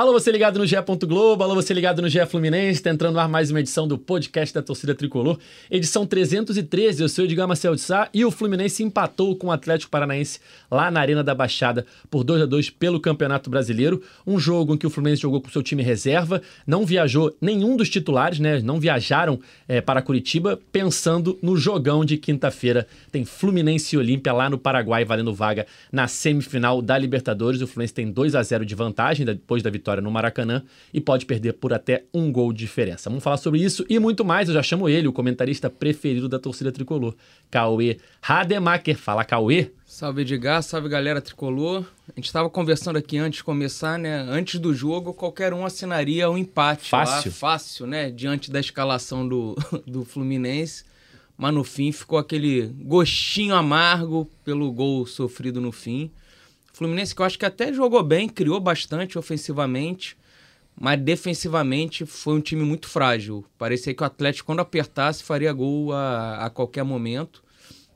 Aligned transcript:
Alô, 0.00 0.12
você 0.12 0.32
ligado 0.32 0.58
no 0.58 0.64
GE. 0.64 0.76
Globo, 1.06 1.44
alô, 1.44 1.54
você 1.54 1.74
ligado 1.74 2.00
no 2.00 2.08
GE 2.08 2.24
Fluminense, 2.24 2.82
tá 2.82 2.88
entrando 2.88 3.12
no 3.12 3.20
ar 3.20 3.28
mais 3.28 3.50
uma 3.50 3.60
edição 3.60 3.86
do 3.86 3.98
podcast 3.98 4.54
da 4.54 4.62
torcida 4.62 4.94
tricolor, 4.94 5.38
edição 5.70 6.06
313. 6.06 7.02
Eu 7.02 7.08
sou 7.10 7.26
Edgar 7.26 7.46
Marcel 7.46 7.74
de 7.74 7.82
Sá 7.82 8.08
e 8.14 8.24
o 8.24 8.30
Fluminense 8.30 8.82
empatou 8.82 9.36
com 9.36 9.48
o 9.48 9.52
Atlético 9.52 9.90
Paranaense 9.90 10.40
lá 10.70 10.90
na 10.90 11.00
Arena 11.00 11.22
da 11.22 11.34
Baixada 11.34 11.84
por 12.10 12.24
2 12.24 12.40
a 12.40 12.46
2 12.46 12.70
pelo 12.70 12.98
Campeonato 12.98 13.50
Brasileiro. 13.50 14.02
Um 14.26 14.38
jogo 14.38 14.74
em 14.74 14.78
que 14.78 14.86
o 14.86 14.90
Fluminense 14.90 15.20
jogou 15.20 15.38
com 15.38 15.50
seu 15.50 15.62
time 15.62 15.82
reserva, 15.82 16.40
não 16.66 16.86
viajou 16.86 17.36
nenhum 17.38 17.76
dos 17.76 17.90
titulares, 17.90 18.38
né? 18.38 18.58
Não 18.62 18.80
viajaram 18.80 19.38
é, 19.68 19.82
para 19.82 20.00
Curitiba, 20.00 20.58
pensando 20.72 21.38
no 21.42 21.58
jogão 21.58 22.06
de 22.06 22.16
quinta-feira. 22.16 22.86
Tem 23.12 23.26
Fluminense 23.26 23.94
e 23.94 23.98
Olímpia 23.98 24.32
lá 24.32 24.48
no 24.48 24.56
Paraguai, 24.56 25.04
valendo 25.04 25.34
vaga 25.34 25.66
na 25.92 26.08
semifinal 26.08 26.80
da 26.80 26.96
Libertadores. 26.96 27.60
O 27.60 27.66
Fluminense 27.66 27.92
tem 27.92 28.10
2 28.10 28.34
a 28.34 28.42
0 28.42 28.64
de 28.64 28.74
vantagem 28.74 29.26
depois 29.26 29.62
da 29.62 29.68
vitória 29.68 29.89
vitória 29.90 30.02
no 30.02 30.10
Maracanã 30.10 30.62
e 30.94 31.00
pode 31.00 31.26
perder 31.26 31.54
por 31.54 31.72
até 31.72 32.04
um 32.14 32.30
gol 32.30 32.52
de 32.52 32.60
diferença. 32.60 33.10
Vamos 33.10 33.24
falar 33.24 33.36
sobre 33.36 33.60
isso 33.60 33.84
e 33.88 33.98
muito 33.98 34.24
mais. 34.24 34.48
Eu 34.48 34.54
já 34.54 34.62
chamo 34.62 34.88
ele, 34.88 35.08
o 35.08 35.12
comentarista 35.12 35.68
preferido 35.68 36.28
da 36.28 36.38
torcida 36.38 36.70
tricolor, 36.70 37.14
Cauê 37.50 37.98
Rademacher. 38.20 38.96
Fala, 38.96 39.24
Cauê. 39.24 39.70
Salve 39.84 40.22
Edgar, 40.22 40.62
salve 40.62 40.88
galera 40.88 41.20
tricolor. 41.20 41.84
A 42.08 42.12
gente 42.14 42.26
estava 42.26 42.48
conversando 42.48 42.96
aqui 42.96 43.18
antes 43.18 43.38
de 43.38 43.44
começar, 43.44 43.98
né? 43.98 44.20
Antes 44.28 44.60
do 44.60 44.72
jogo, 44.72 45.12
qualquer 45.12 45.52
um 45.52 45.64
assinaria 45.64 46.30
um 46.30 46.38
empate. 46.38 46.88
Fácil. 46.88 47.30
Lá, 47.30 47.36
fácil, 47.36 47.86
né? 47.86 48.10
Diante 48.10 48.50
da 48.50 48.60
escalação 48.60 49.26
do, 49.26 49.56
do 49.86 50.04
Fluminense. 50.04 50.84
Mas 51.36 51.54
no 51.54 51.64
fim 51.64 51.90
ficou 51.90 52.18
aquele 52.18 52.66
gostinho 52.82 53.54
amargo 53.54 54.30
pelo 54.44 54.70
gol 54.70 55.06
sofrido 55.06 55.60
no 55.60 55.72
fim. 55.72 56.10
Fluminense 56.72 57.14
que 57.14 57.20
eu 57.20 57.26
acho 57.26 57.38
que 57.38 57.44
até 57.44 57.72
jogou 57.72 58.02
bem, 58.02 58.28
criou 58.28 58.60
bastante 58.60 59.18
ofensivamente, 59.18 60.16
mas 60.78 61.00
defensivamente 61.00 62.06
foi 62.06 62.34
um 62.34 62.40
time 62.40 62.62
muito 62.62 62.88
frágil. 62.88 63.44
Parecia 63.58 63.92
que 63.92 64.02
o 64.02 64.06
Atlético, 64.06 64.46
quando 64.46 64.60
apertasse, 64.60 65.22
faria 65.22 65.52
gol 65.52 65.92
a, 65.92 66.46
a 66.46 66.50
qualquer 66.50 66.84
momento. 66.84 67.42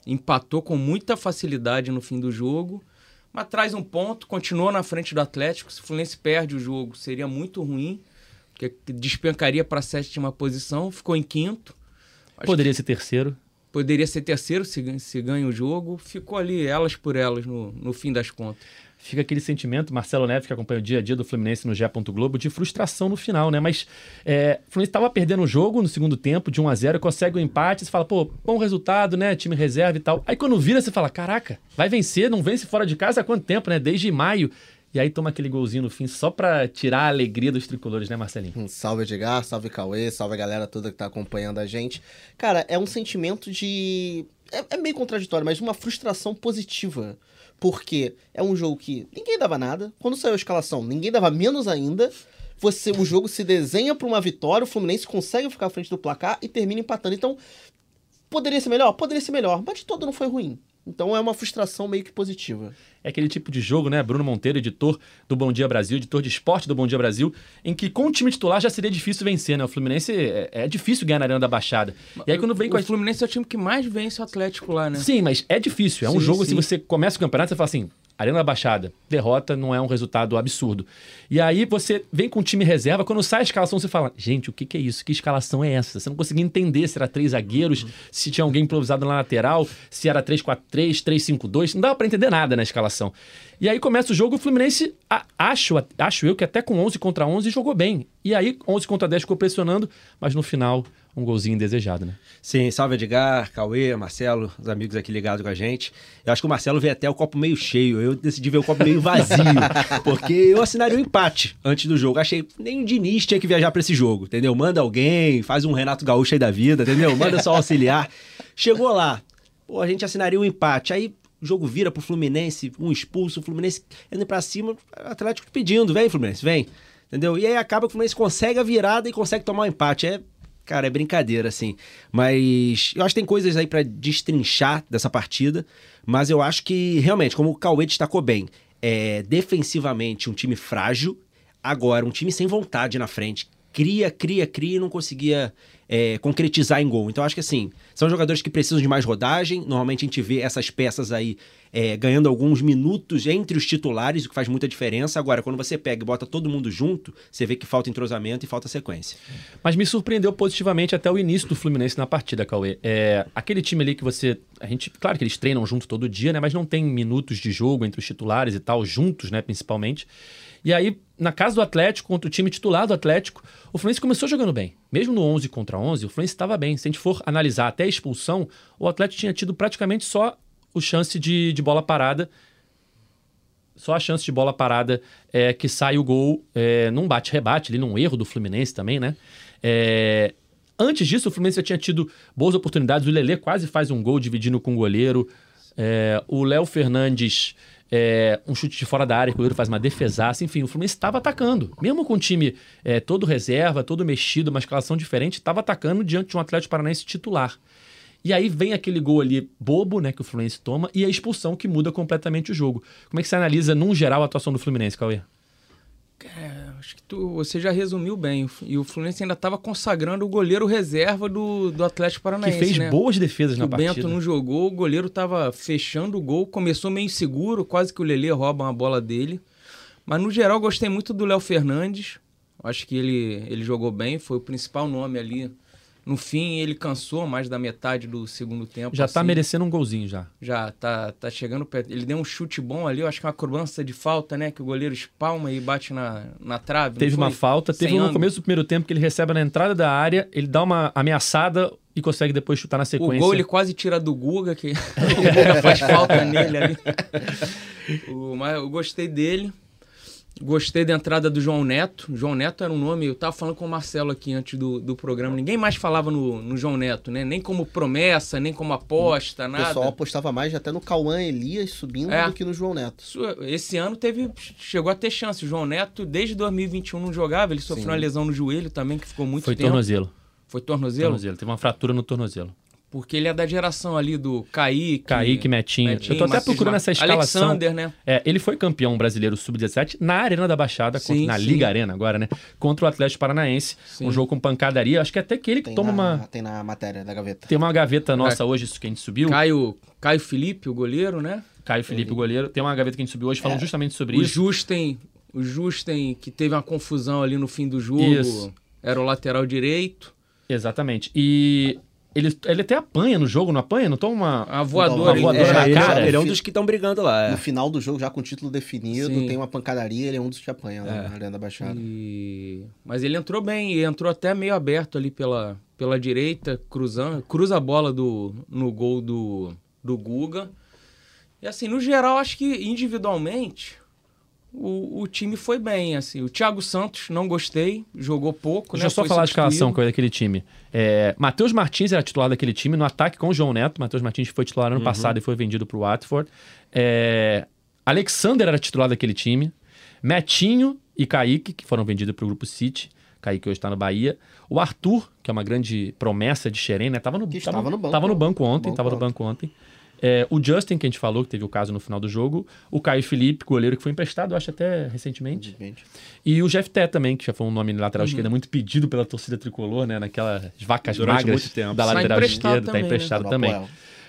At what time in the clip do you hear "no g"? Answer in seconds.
21.67-21.85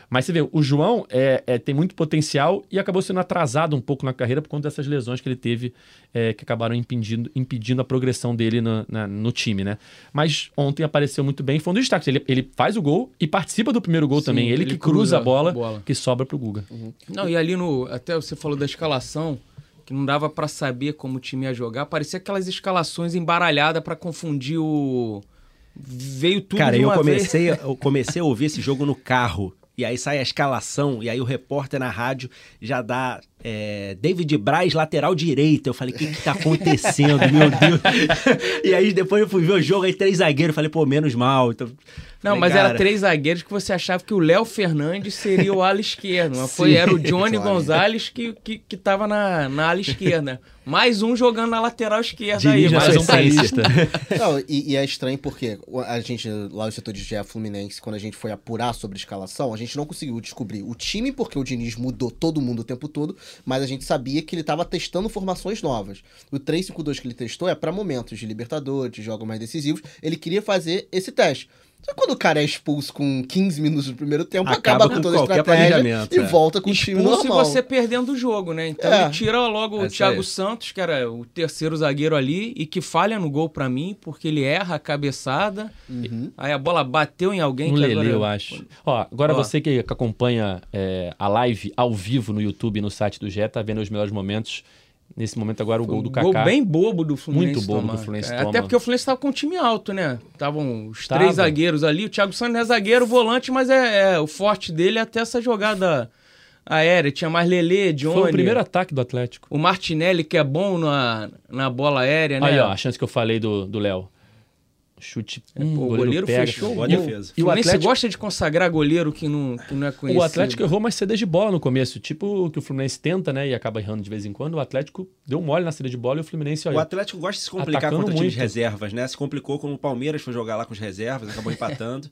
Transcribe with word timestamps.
Mas 0.10 0.26
você 0.26 0.32
vê, 0.32 0.48
o 0.52 0.62
João 0.62 1.06
é, 1.10 1.44
é, 1.48 1.58
tem 1.58 1.74
muito 1.74 1.96
potencial 1.96 2.64
e 2.72 2.78
acabou 2.78 3.02
sendo 3.02 3.20
atrasado 3.20 3.76
um 3.76 3.82
pouco 3.82 4.06
na 4.06 4.14
carreira 4.14 4.42
por 4.42 4.50
conta 4.50 4.68
dessas 4.70 4.86
lesões 4.88 5.20
que 5.22 5.28
ele 5.28 5.36
teve, 5.36 5.74
é, 6.14 6.34
que 6.34 6.44
acabaram 6.44 6.76
impedindo, 6.76 7.30
impedindo 7.36 7.82
a 7.82 7.86
progressão 7.86 8.36
dele 8.36 8.62
no, 8.62 8.86
na- 8.88 9.08
no 9.08 9.32
time, 9.32 9.64
né? 9.64 9.78
Mas 10.14 10.52
ontem 10.56 10.84
apareceu 10.84 11.24
muito 11.24 11.42
bem, 11.44 11.60
foi 11.60 11.72
um 11.72 11.74
dos 11.76 11.84
destaques. 11.84 12.08
Ele, 12.08 12.24
ele 12.28 12.50
faz 12.56 12.78
o 12.78 12.82
gol 12.82 13.12
e 13.20 13.26
participa 13.28 13.74
do 13.74 13.82
primeiro 13.82 14.08
gol 14.08 14.20
Sim, 14.20 14.26
também. 14.26 14.50
Ele, 14.50 14.64
ele 14.64 14.72
que 14.72 14.78
cruza, 14.78 14.94
cruza 14.94 15.18
a 15.18 15.22
bola, 15.22 15.50
a 15.50 15.54
bola. 15.54 15.84
que 15.86 15.96
sobra 15.96 16.26
pro 16.26 16.38
Guga. 16.38 16.64
Não, 17.10 17.28
e 17.28 17.36
ali 17.36 17.56
no. 17.56 17.86
Até 17.92 18.16
você 18.16 18.36
falou 18.36 18.58
da 18.58 18.66
escalação, 18.66 19.38
que 19.86 19.94
não 19.94 20.06
dava 20.06 20.30
pra 20.30 20.48
saber 20.48 20.94
como 20.94 21.18
o 21.18 21.20
time 21.20 21.46
ia 21.46 21.54
jogar. 21.54 21.86
Parecia 21.88 22.18
aquelas 22.18 22.48
escalações 22.48 23.16
embaralhadas 23.16 23.84
pra 23.84 23.96
confundir 23.96 24.60
o. 24.60 25.22
Veio 25.76 26.42
tudo 26.42 26.60
Cara, 26.60 26.78
de 26.78 26.84
eu 26.84 26.92
comecei, 26.92 27.50
eu 27.50 27.76
comecei 27.76 28.22
a 28.22 28.26
ouvir 28.26 28.46
esse 28.46 28.62
jogo 28.62 28.86
no 28.86 28.96
carro. 28.96 29.54
E 29.78 29.84
aí 29.84 29.98
sai 29.98 30.20
a 30.20 30.22
escalação, 30.22 31.04
e 31.04 31.10
aí 31.10 31.20
o 31.20 31.26
repórter 31.26 31.80
na 31.80 31.90
rádio 31.90 32.30
já 32.62 32.82
dá 32.82 33.22
é, 33.48 33.96
David 34.02 34.36
Braz, 34.40 34.74
lateral 34.74 35.14
direito. 35.14 35.68
Eu 35.68 35.74
falei, 35.76 35.94
o 35.94 35.98
que 35.98 36.08
que 36.08 36.24
tá 36.24 36.32
acontecendo, 36.32 37.20
meu 37.32 37.52
Deus? 37.52 37.80
e 38.66 38.74
aí 38.74 38.92
depois 38.92 39.22
eu 39.22 39.30
fui 39.30 39.44
ver 39.44 39.52
o 39.52 39.62
jogo, 39.62 39.86
aí 39.86 39.94
três 39.94 40.18
zagueiros. 40.18 40.56
Falei, 40.56 40.68
pô, 40.68 40.84
menos 40.84 41.14
mal. 41.14 41.52
Então, 41.52 41.68
Não, 42.24 42.32
falei, 42.32 42.40
mas 42.40 42.54
cara, 42.54 42.70
era 42.70 42.78
três 42.78 43.02
zagueiros 43.02 43.44
que 43.44 43.52
você 43.52 43.72
achava 43.72 44.04
que 44.04 44.16
o 44.16 44.20
Léo 44.20 44.46
Fernandes 44.46 45.14
seria 45.14 45.54
o 45.54 45.62
ala 45.62 45.80
esquerdo. 45.80 46.38
Mas 46.38 46.56
foi, 46.56 46.74
era 46.74 46.92
o 46.92 46.98
Johnny. 46.98 47.38
Gonzalez 47.38 48.10
que, 48.10 48.34
que, 48.44 48.58
que 48.58 48.76
tava 48.76 49.06
na, 49.06 49.48
na 49.48 49.70
ala 49.70 49.80
esquerda. 49.80 50.42
Mais 50.66 51.04
um 51.04 51.16
jogando 51.16 51.52
na 51.52 51.62
lateral 51.62 52.02
esquerda 52.02 52.40
Diniz 52.40 52.74
aí. 52.74 52.80
Mais 52.80 52.98
um 52.98 53.02
um. 53.02 53.06
Não, 54.18 54.40
e, 54.50 54.72
e 54.72 54.76
é 54.76 54.84
estranho 54.84 55.18
porque 55.20 55.60
a 55.86 56.00
gente, 56.00 56.28
lá 56.52 56.66
no 56.66 56.72
setor 56.72 56.92
de 56.92 57.04
GE 57.04 57.24
Fluminense, 57.24 57.80
quando 57.80 57.96
a 57.96 58.00
gente 58.00 58.18
foi 58.18 58.32
apurar 58.32 58.74
sobre 58.74 58.98
escalação, 58.98 59.54
a 59.54 59.58
gente 59.58 59.78
não 59.78 59.86
conseguiu 59.86 60.20
descobrir 60.20 60.64
o 60.64 60.74
time, 60.74 61.12
porque 61.12 61.38
o 61.38 61.44
Diniz 61.44 61.76
mudou 61.76 62.10
todo 62.10 62.42
mundo 62.42 62.62
o 62.62 62.64
tempo 62.64 62.88
todo, 62.88 63.16
mas 63.44 63.64
a 63.64 63.68
gente 63.68 63.84
sabia 63.84 64.22
que 64.22 64.36
ele 64.36 64.42
estava 64.42 64.64
testando 64.64 65.10
formações 65.10 65.62
novas. 65.62 66.04
O 66.32 66.40
3-5-2 66.40 67.00
que 67.00 67.08
ele 67.08 67.14
testou 67.14 67.50
é 67.50 67.56
para 67.56 67.72
momentos 67.72 68.18
de 68.18 68.26
Libertadores, 68.26 68.96
de 68.96 69.02
jogos 69.02 69.28
mais 69.28 69.40
decisivos, 69.40 69.82
ele 70.02 70.16
queria 70.16 70.42
fazer 70.42 70.88
esse 70.92 71.12
teste. 71.12 71.50
Só 71.86 71.92
que 71.94 71.98
quando 71.98 72.12
o 72.14 72.18
cara 72.18 72.42
é 72.42 72.44
expulso 72.44 72.92
com 72.92 73.24
15 73.24 73.62
minutos 73.62 73.86
do 73.86 73.94
primeiro 73.94 74.26
tempo, 74.26 74.50
Acaba 74.50 74.86
acaba, 74.86 74.90
com 74.90 74.96
com 74.96 75.02
toda 75.02 75.18
a 75.18 75.22
estratégia 75.22 75.44
planejamento, 75.44 76.16
e 76.16 76.20
é. 76.20 76.24
volta 76.24 76.60
com 76.60 76.72
o 76.72 76.74
time 76.74 76.98
expulso 77.00 77.26
e 77.26 77.28
normal. 77.28 77.46
você 77.46 77.62
perdendo 77.62 78.14
o 78.14 78.18
jogo, 78.18 78.54
né? 78.54 78.68
Então 78.70 78.92
É. 78.92 79.04
ele 79.04 79.12
tira 79.12 79.38
logo 79.48 79.78
É 79.78 79.84
o 79.84 79.86
isso 79.86 79.98
Thiago 79.98 80.18
aí. 80.18 80.24
Santos, 80.24 80.72
que 80.72 80.82
era 80.82 81.12
o 81.12 81.24
terceiro 81.26 81.78
zagueiro 81.78 82.16
ali, 82.16 82.54
e 82.58 82.66
que 82.66 82.82
falha 82.82 83.20
no 83.20 83.30
gol 83.30 83.48
pra 83.48 83.70
mim, 83.70 83.96
porque 84.02 84.28
ele 84.30 84.42
erra 84.44 84.76
a 84.76 84.80
cabeçada. 84.80 85.72
Uhum. 85.88 86.32
Aí 86.36 86.52
a 86.52 86.58
bola 86.58 86.84
bateu 86.84 87.32
em 87.32 87.40
alguém 87.40 87.72
Um 87.72 87.76
que 87.76 87.82
Lele, 87.82 87.94
agora... 87.94 88.10
eu 88.10 88.24
acho. 88.24 88.66
Ó, 88.84 89.06
agora 89.12 89.34
Ó. 89.34 89.36
você 89.36 89.62
que 89.62 89.86
acompanha 89.88 90.62
é, 90.74 91.14
a 91.20 91.28
live 91.28 91.72
ao 91.78 91.94
vivo 91.94 92.34
no 92.34 92.42
YouTube 92.42 92.78
e 92.78 92.82
no 92.82 92.90
site 92.90 93.20
do 93.20 93.30
GE, 93.30 93.48
tá 93.48 93.62
vendo 93.62 93.80
os 93.80 93.92
melhores 93.92 94.12
momentos. 94.12 94.64
Nesse 95.16 95.40
momento 95.40 95.62
agora 95.62 95.82
o 95.82 95.86
gol 95.86 96.02
do 96.02 96.10
Kaká. 96.12 96.24
Gol 96.24 96.34
bem 96.44 96.64
bobo 96.64 97.06
do 97.06 97.16
Fluminense. 97.16 97.56
Muito 97.56 97.68
bobo 97.68 97.92
do 97.92 97.98
Fluminense 97.98 98.36
toma. 98.36 98.50
Até 98.50 98.62
porque 98.62 98.76
o 98.76 98.80
Fluminense 98.80 99.06
tava 99.06 99.18
com 99.18 99.30
um 99.30 99.32
time 99.32 99.56
alto, 99.56 99.94
né? 99.94 100.20
Estavam 100.34 100.88
os 100.88 101.08
Tava. 101.08 101.22
três 101.22 101.36
zagueiros 101.38 101.84
ali. 101.84 102.06
O 102.06 102.10
Thiago 102.10 102.34
Santos 102.34 102.54
não 102.54 102.60
é 102.60 102.66
zagueiro, 102.66 103.06
volante, 103.06 103.50
mas 103.52 103.70
é, 103.70 104.14
é- 104.16 104.20
o 104.20 104.28
forte 104.28 104.72
dele 104.74 105.00
é 105.00 105.02
até 105.02 105.22
essa 105.22 105.42
jogada 105.42 106.10
aérea. 106.66 107.12
Tinha 107.12 107.30
mais 107.30 107.48
Lele, 107.48 107.94
Johnny. 107.94 108.14
Foi 108.20 108.30
o 108.30 108.32
primeiro 108.32 108.60
ataque 108.60 108.94
do 108.94 109.00
Atlético. 109.00 109.48
O 109.50 109.58
Martinelli, 109.58 110.24
que 110.24 110.38
é 110.38 110.44
bom 110.44 110.78
na, 110.78 111.30
na 111.50 111.70
bola 111.70 112.02
aérea, 112.02 112.40
né? 112.40 112.48
Aí, 112.48 112.60
ó, 112.60 112.68
a 112.68 112.76
chance 112.78 112.98
que 112.98 113.04
eu 113.04 113.08
falei 113.08 113.40
do 113.40 113.66
do 113.66 113.80
Léo. 113.80 114.10
Chute. 115.00 115.44
hum, 115.60 115.76
pô, 115.76 115.84
o 115.84 115.98
goleiro 115.98 116.26
pega. 116.26 116.46
fechou 116.48 116.74
Boa 116.74 116.88
E 116.90 116.96
o- 116.96 117.00
defesa. 117.02 117.34
E 117.36 117.42
o 117.42 117.46
Fluminense 117.46 117.70
Atlético, 117.70 117.90
gosta 117.90 118.10
de 118.10 118.18
consagrar 118.18 118.72
goleiro 118.72 119.12
que 119.12 119.28
não, 119.28 119.58
que 119.58 119.74
não 119.74 119.88
é 119.88 119.92
conhecido. 119.92 120.22
o 120.22 120.24
Atlético 120.24 120.64
errou 120.64 120.80
umas 120.80 120.96
cedas 120.96 121.20
de 121.20 121.26
bola 121.26 121.52
no 121.52 121.60
começo. 121.60 122.00
Tipo 122.00 122.46
o 122.46 122.50
que 122.50 122.60
o 122.60 122.62
Fluminense 122.62 123.00
tenta, 123.00 123.34
né? 123.34 123.48
E 123.50 123.54
acaba 123.54 123.80
errando 123.82 124.02
de 124.02 124.10
vez 124.10 124.26
em 124.26 124.32
quando. 124.32 124.54
O 124.56 124.60
Atlético 124.60 125.08
deu 125.28 125.42
mole 125.42 125.66
na 125.66 125.72
saída 125.72 125.90
de 125.90 125.98
bola 125.98 126.20
e 126.20 126.22
o 126.22 126.24
Fluminense, 126.24 126.68
O 126.68 126.72
olha. 126.72 126.82
Atlético 126.82 127.20
gosta 127.20 127.38
de 127.40 127.44
se 127.44 127.50
complicar 127.52 127.92
contra 127.92 128.06
times 128.14 128.22
muito. 128.22 128.38
reservas, 128.38 128.94
né? 128.94 129.06
Se 129.08 129.18
complicou 129.18 129.60
quando 129.60 129.74
o 129.74 129.78
Palmeiras 129.78 130.22
foi 130.22 130.32
jogar 130.34 130.56
lá 130.56 130.66
com 130.66 130.72
os 130.74 130.80
reservas, 130.80 131.30
acabou 131.30 131.52
empatando. 131.54 132.10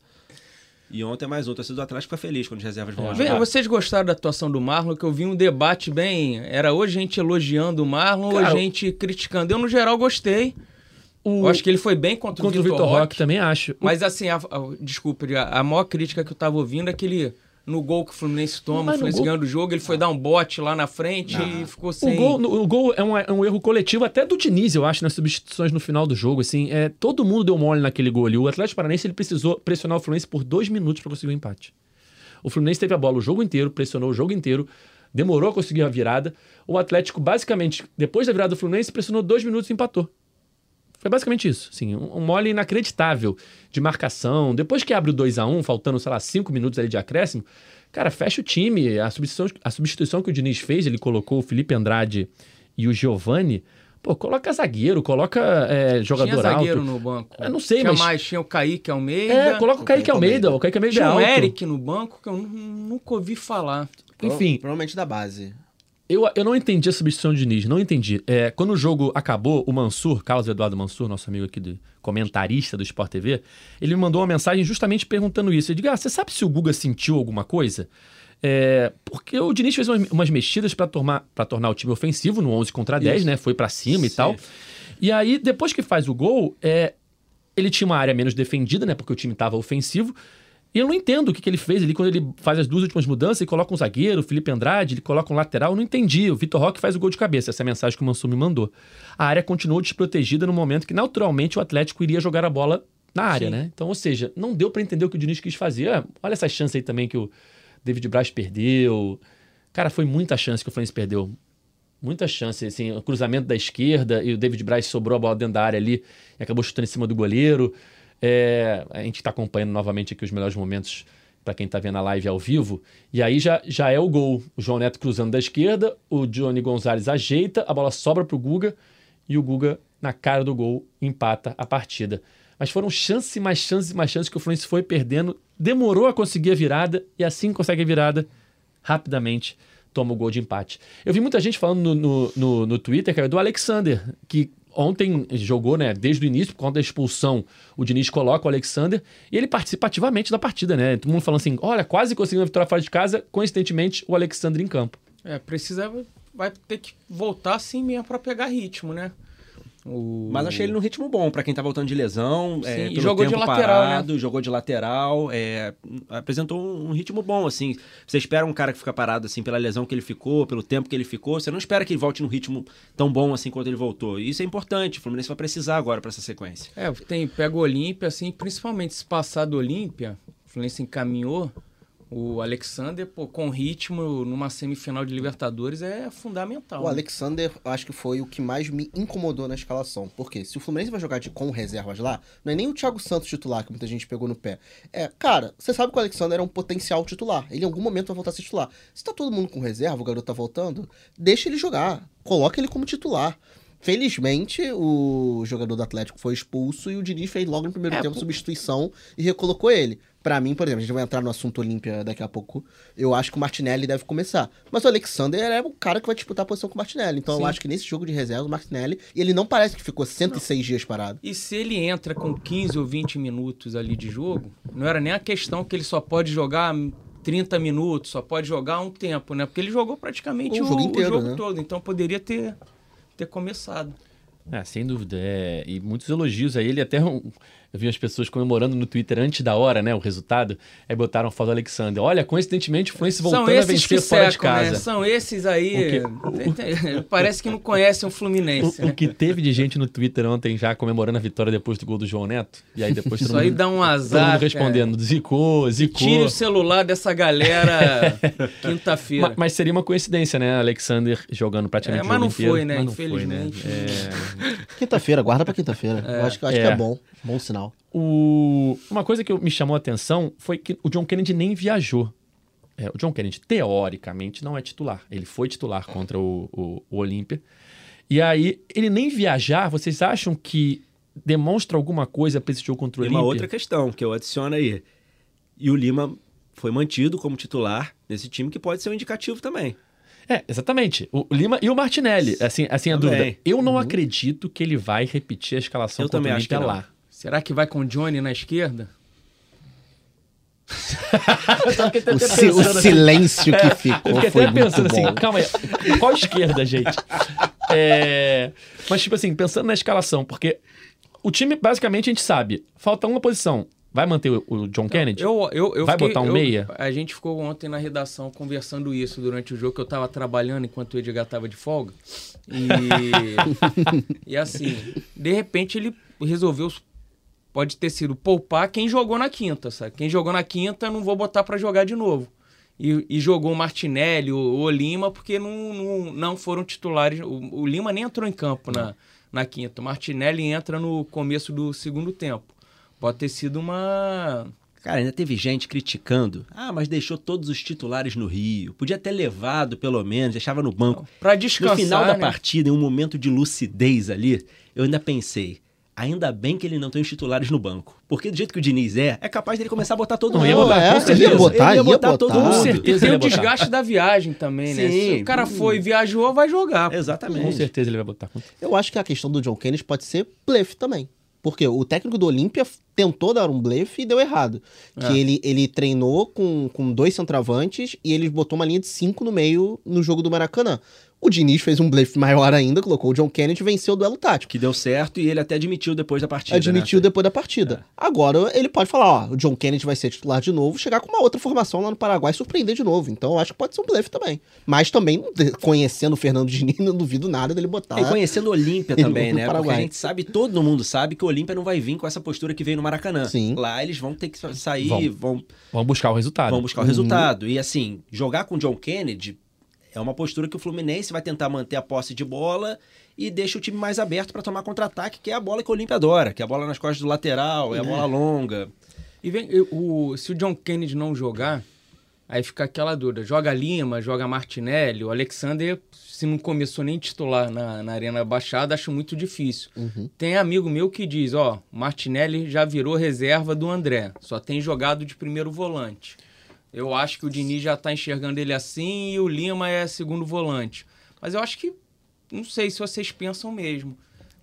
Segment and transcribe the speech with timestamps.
[0.91, 1.51] E ontem é mais um.
[1.51, 3.39] O torcedor do Atlético fica feliz quando os reservas vão jogar.
[3.39, 4.95] vocês gostaram da atuação do Marlon?
[4.95, 6.39] Que eu vi um debate bem.
[6.45, 9.51] Era ou gente elogiando o Marlon ou Cara, gente criticando.
[9.53, 10.53] Eu, no geral, gostei.
[11.23, 13.75] O, Eu acho que ele foi bem contra, contra o Vitor Roque também acho.
[13.79, 14.41] Mas assim, a, a-
[14.81, 17.33] desculpa, a, a maior crítica que eu tava ouvindo é que ele
[17.65, 19.79] no gol que o Fluminense toma, Mas o no Fluminense gol- ganhando o jogo, ele
[19.79, 22.13] foi dar um bote lá na frente e ficou O sem.
[22.17, 25.13] gol, o gol é um, é um erro coletivo até do Diniz, eu acho, nas
[25.13, 26.41] substituições no final do jogo.
[26.41, 28.37] Assim, é, todo mundo deu mole naquele gol ali.
[28.37, 31.73] O Atlético Paranaense ele precisou pressionar o Fluminense por dois minutos para conseguir o empate.
[32.43, 34.67] O Fluminense teve a bola o jogo inteiro, pressionou o jogo inteiro,
[35.13, 36.33] demorou a conseguir a virada.
[36.67, 40.09] O Atlético, basicamente, depois da virada do Fluminense, pressionou dois minutos e empatou.
[41.03, 41.69] Foi basicamente isso.
[41.73, 43.35] Assim, um, um mole inacreditável
[43.69, 44.55] de marcação.
[44.55, 47.43] Depois que abre o 2 a 1 faltando, sei lá, cinco minutos ali de acréscimo,
[47.91, 48.97] cara, fecha o time.
[48.99, 52.29] A substituição, a substituição que o Diniz fez, ele colocou o Felipe Andrade
[52.77, 53.65] e o Giovani.
[54.01, 56.91] Pô, coloca zagueiro, coloca é, jogador Tinha zagueiro alto.
[56.91, 57.35] no banco.
[57.37, 59.33] Eu não sei, tinha mas- mais, tinha o Kaique Almeida.
[59.33, 60.47] É, coloca o o Kaique Almeida.
[60.47, 60.55] Almeida.
[60.55, 61.21] O Kaique Almeida é Tinha o alto.
[61.29, 63.89] Eric no banco que eu nu- nunca ouvi falar.
[64.21, 65.53] Enfim, Provavelmente da base.
[66.07, 68.21] Eu, eu não entendi a substituição de Diniz, não entendi.
[68.27, 72.75] É, quando o jogo acabou, o Mansur, Carlos Eduardo Mansur, nosso amigo aqui, do, comentarista
[72.75, 73.41] do Sport TV,
[73.81, 75.71] ele me mandou uma mensagem justamente perguntando isso.
[75.71, 77.87] Ele disse, ah, você sabe se o Guga sentiu alguma coisa?
[78.45, 81.23] É, porque o Diniz fez umas, umas mexidas para tornar,
[81.69, 83.37] o time ofensivo no 11 contra 10, né?
[83.37, 84.15] Foi para cima e Sim.
[84.17, 84.35] tal.
[84.99, 86.93] E aí, depois que faz o gol, é,
[87.55, 88.93] ele tinha uma área menos defendida, né?
[88.93, 90.13] Porque o time estava ofensivo.
[90.73, 92.81] E eu não entendo o que, que ele fez ali quando ele faz as duas
[92.81, 95.73] últimas mudanças e coloca um zagueiro, o Felipe Andrade, ele coloca um lateral.
[95.73, 96.31] Eu não entendi.
[96.31, 98.29] O Vitor Roque faz o gol de cabeça, essa é a mensagem que o Mansur
[98.29, 98.71] me mandou.
[99.15, 103.23] A área continuou desprotegida no momento que, naturalmente, o Atlético iria jogar a bola na
[103.23, 103.51] área, Sim.
[103.51, 103.71] né?
[103.71, 105.89] Então, ou seja, não deu para entender o que o Diniz quis fazer.
[105.89, 107.29] Ah, olha essa chance aí também que o
[107.83, 109.19] David Braz perdeu.
[109.71, 111.31] Cara, foi muita chance que o Fluminense perdeu.
[112.01, 115.53] Muita chance, assim, o cruzamento da esquerda e o David Braz sobrou a bola dentro
[115.53, 116.03] da área ali
[116.39, 117.73] e acabou chutando em cima do goleiro.
[118.25, 121.05] É, a gente está acompanhando novamente aqui os melhores momentos
[121.43, 122.81] para quem está vendo a live ao vivo.
[123.11, 124.41] E aí já, já é o gol.
[124.55, 128.39] O João Neto cruzando da esquerda, o Johnny Gonzalez ajeita, a bola sobra para o
[128.39, 128.77] Guga
[129.27, 132.21] e o Guga, na cara do gol, empata a partida.
[132.57, 136.13] Mas foram chances mais chances e mais chances que o Fluminense foi perdendo, demorou a
[136.13, 138.25] conseguir a virada e assim consegue a virada,
[138.81, 139.57] rapidamente
[139.93, 140.79] toma o gol de empate.
[141.05, 145.25] Eu vi muita gente falando no, no, no, no Twitter, cara, do Alexander, que ontem
[145.31, 147.43] jogou, né, desde o início, por conta da expulsão,
[147.77, 149.01] o Diniz coloca o Alexander
[149.31, 150.97] e ele participa ativamente da partida, né?
[150.97, 154.61] Todo mundo falando assim, olha, quase conseguiu uma vitória fora de casa, coincidentemente, o Alexander
[154.61, 154.97] em campo.
[155.23, 155.91] É, precisa.
[156.33, 159.11] Vai ter que voltar assim mesmo pra pegar ritmo, né?
[159.85, 160.29] O...
[160.31, 162.61] Mas achei ele num ritmo bom pra quem tá voltando de lesão.
[162.63, 163.87] Sim, é, e pelo jogou de lateral, né?
[163.89, 165.73] parado, Jogou de lateral, é,
[166.09, 167.75] apresentou um ritmo bom, assim.
[168.07, 170.87] Você espera um cara que fica parado, assim, pela lesão que ele ficou, pelo tempo
[170.87, 171.39] que ele ficou.
[171.39, 174.19] Você não espera que ele volte num ritmo tão bom, assim, quanto ele voltou.
[174.19, 174.99] E isso é importante.
[174.99, 176.71] O Fluminense vai precisar agora pra essa sequência.
[176.75, 181.51] É, tem, pega o Olímpia, assim, principalmente se passar do Olímpia, o Fluminense encaminhou,
[182.15, 186.81] o Alexander, pô, com ritmo numa semifinal de Libertadores é fundamental.
[186.81, 186.89] O né?
[186.91, 190.07] Alexander, acho que foi o que mais me incomodou na escalação.
[190.15, 192.99] Porque se o Fluminense vai jogar de, com reservas lá, não é nem o Thiago
[192.99, 194.59] Santos titular, que muita gente pegou no pé.
[194.91, 197.47] É, cara, você sabe que o Alexander é um potencial titular.
[197.49, 198.69] Ele em algum momento vai voltar a ser titular.
[198.93, 202.07] Se tá todo mundo com reserva, o garoto tá voltando, deixa ele jogar.
[202.23, 203.37] Coloca ele como titular.
[203.81, 208.01] Felizmente, o jogador do Atlético foi expulso e o Diniz fez logo no primeiro É,
[208.01, 209.99] tempo pô- substituição e recolocou ele.
[210.23, 212.63] Pra mim, por exemplo, a gente vai entrar no assunto Olímpia daqui a pouco.
[212.95, 214.49] Eu acho que o Martinelli deve começar.
[214.71, 217.19] Mas o Alexander é o cara que vai disputar a posição com o Martinelli.
[217.19, 217.41] Então Sim.
[217.41, 220.05] eu acho que nesse jogo de reserva, o Martinelli, e ele não parece que ficou
[220.05, 221.19] 106 dias parado.
[221.21, 225.11] E se ele entra com 15 ou 20 minutos ali de jogo, não era nem
[225.11, 226.73] a questão que ele só pode jogar
[227.21, 229.45] 30 minutos, só pode jogar um tempo, né?
[229.45, 231.35] Porque ele jogou praticamente O o, jogo o inteiro, jogo né?
[231.35, 232.55] todo, então poderia ter,
[233.17, 233.93] ter começado.
[234.51, 235.17] É, sem dúvida.
[235.19, 236.81] É, e muitos elogios a ele.
[236.81, 237.31] Até um-
[237.73, 239.95] eu vi as pessoas comemorando no Twitter antes da hora, né?
[239.95, 240.57] O resultado.
[240.87, 242.03] Aí botaram a foto do Alexander.
[242.03, 244.63] Olha, coincidentemente, o Fluminense voltando a vencer que fora de secam, né?
[244.65, 244.75] casa.
[244.79, 245.99] São esses aí.
[246.99, 248.79] O Parece que não conhecem o Fluminense.
[248.81, 248.93] O, o né?
[248.95, 252.05] que teve de gente no Twitter ontem já comemorando a vitória depois do gol do
[252.05, 252.59] João Neto.
[252.75, 254.31] E aí depois todo Isso aí mundo, dá um todo azar.
[254.33, 254.99] mundo respondendo.
[255.01, 255.97] Zicou, zicou.
[255.97, 258.19] Tire o celular dessa galera
[258.61, 259.29] quinta-feira.
[259.29, 260.57] Ma- Mas, seria uma coincidência, né?
[260.59, 262.51] Alexander jogando praticamente É, o mas jogo não inteiro.
[262.51, 262.75] foi, né?
[262.77, 263.63] Mas não foi, Infelizmente.
[263.67, 266.03] É, Quinta-feira, guarda pra quinta-feira.
[266.07, 266.65] Eu acho, que- acho que É.
[266.67, 266.97] é bom.
[267.23, 267.62] Bom sinal.
[267.93, 272.11] O- Uma coisa que me chamou a atenção foi que o John Kennedy nem viajou.
[272.75, 275.01] É, o John Kennedy, teoricamente, não é titular.
[275.11, 277.41] Ele foi titular contra o, o, o Olímpia.
[278.09, 280.81] E aí, ele nem viajar, vocês acham que
[281.25, 283.19] demonstra alguma coisa para esse jogo contra o Tem Olímpia?
[283.23, 284.81] uma outra questão que eu adiciono aí.
[285.57, 286.15] E o Lima
[286.55, 289.75] foi mantido como titular nesse time, que pode ser um indicativo também.
[290.27, 291.07] É, exatamente.
[291.11, 292.37] O Lima e o Martinelli.
[292.41, 293.17] Assim, assim a Também.
[293.19, 293.37] dúvida.
[293.45, 296.65] Eu não acredito que ele vai repetir a escalação Eu contra também o Olímpia não.
[296.67, 296.87] lá.
[297.23, 298.89] Será que vai com o Johnny na esquerda?
[302.13, 305.05] O, si- o silêncio que ficou Eu fiquei foi até pensando muito bom.
[305.07, 306.97] assim, calma aí, qual esquerda, gente?
[307.69, 308.51] É,
[308.89, 310.57] Mas, tipo assim, pensando na escalação, porque
[311.23, 313.67] o time, basicamente, a gente sabe, falta uma posição.
[313.93, 315.23] Vai manter o, o John Kennedy?
[315.23, 316.67] Eu, eu, eu Vai fiquei- botar um eu- meia?
[316.77, 320.65] A gente ficou ontem na redação conversando isso durante o jogo, que eu tava trabalhando
[320.65, 321.93] enquanto o Edgar tava de folga.
[322.49, 322.67] E,
[324.27, 324.75] e assim,
[325.15, 326.69] de repente ele resolveu,
[327.53, 329.95] pode ter sido poupar quem jogou na quinta, sabe?
[329.95, 332.27] Quem jogou na quinta, não vou botar pra jogar de novo.
[332.79, 337.19] E, e jogou o Martinelli, o, o Lima, porque não, não, não foram titulares.
[337.19, 338.95] O, o Lima nem entrou em campo na,
[339.31, 339.79] na quinta.
[339.79, 342.43] O Martinelli entra no começo do segundo tempo.
[342.99, 344.47] Pode ter sido uma.
[344.81, 346.45] Cara, ainda teve gente criticando.
[346.51, 348.73] Ah, mas deixou todos os titulares no Rio.
[348.73, 351.07] Podia ter levado, pelo menos, deixava no banco.
[351.19, 351.77] Pra descansar.
[351.77, 352.19] No final da né?
[352.19, 354.45] partida, em um momento de lucidez ali,
[354.75, 355.61] eu ainda pensei.
[355.95, 358.01] Ainda bem que ele não tem os titulares no banco.
[358.07, 360.39] Porque do jeito que o Diniz é, é capaz dele começar a botar todo Não,
[360.39, 360.49] mundo.
[360.49, 362.17] ia botar, é, com ele ia botar, Ele ia ia botar botar.
[362.17, 362.63] todo Com mundo.
[362.63, 362.97] certeza.
[362.97, 363.35] E tem ia o botar.
[363.35, 364.89] desgaste da viagem também, né?
[364.89, 365.15] Sim.
[365.17, 366.91] Se o cara foi, viajou, vai jogar.
[366.91, 367.45] Exatamente.
[367.45, 368.29] Com certeza ele vai botar.
[368.59, 371.07] Eu acho que a questão do John Kennedy pode ser blefe também.
[371.43, 374.61] Porque o técnico do Olímpia tentou dar um blefe e deu errado.
[374.99, 375.17] Que É.
[375.17, 379.31] ele, ele treinou com, com dois centroavantes e ele botou uma linha de cinco no
[379.31, 380.79] meio no jogo do Maracanã.
[381.23, 384.17] O Diniz fez um blefe maior ainda, colocou o John Kennedy e venceu o duelo
[384.17, 384.51] tático.
[384.51, 386.57] Que deu certo e ele até admitiu depois da partida.
[386.57, 387.03] Admitiu né?
[387.03, 387.85] depois da partida.
[387.95, 391.07] Agora ele pode falar, ó, o John Kennedy vai ser titular de novo, chegar com
[391.07, 393.09] uma outra formação lá no Paraguai e surpreender de novo.
[393.09, 394.41] Então eu acho que pode ser um blefe também.
[394.65, 395.23] Mas também,
[395.61, 398.01] conhecendo o Fernando Diniz, não duvido nada dele botar.
[398.01, 399.43] E conhecendo o Olímpia também, né?
[399.43, 399.77] Porque Paraguai.
[399.77, 402.53] a gente sabe, todo mundo sabe que o Olímpia não vai vir com essa postura
[402.53, 403.23] que veio no Maracanã.
[403.29, 403.55] Sim.
[403.55, 405.11] Lá eles vão ter que sair, Vão.
[405.13, 406.51] vão, Vamos buscar o resultado.
[406.51, 407.47] vão buscar o resultado.
[407.47, 409.37] E assim, jogar com o John Kennedy
[409.95, 412.77] é uma postura que o Fluminense vai tentar manter a posse de bola
[413.17, 415.73] e deixa o time mais aberto para tomar contra-ataque, que é a bola que o
[415.73, 418.69] Olímpia adora, que é a bola nas costas do lateral, é a bola longa.
[419.23, 421.63] E vem, eu- o, se o John Kennedy não jogar,
[422.27, 423.23] aí fica aquela dúvida.
[423.23, 425.03] Joga Lima, joga Martinelli.
[425.03, 429.69] O Alexander, se não começou nem titular na, na Arena Baixada, acho muito difícil.
[429.77, 430.09] Uhum.
[430.17, 434.11] Tem amigo meu que diz, ó, Martinelli já virou reserva do André.
[434.19, 436.17] Só tem jogado de primeiro volante.
[436.73, 440.25] Eu acho que o Diniz já tá enxergando ele assim e o Lima é segundo
[440.25, 440.85] volante.
[441.21, 441.71] Mas eu acho que,
[442.31, 443.95] não sei se vocês pensam mesmo.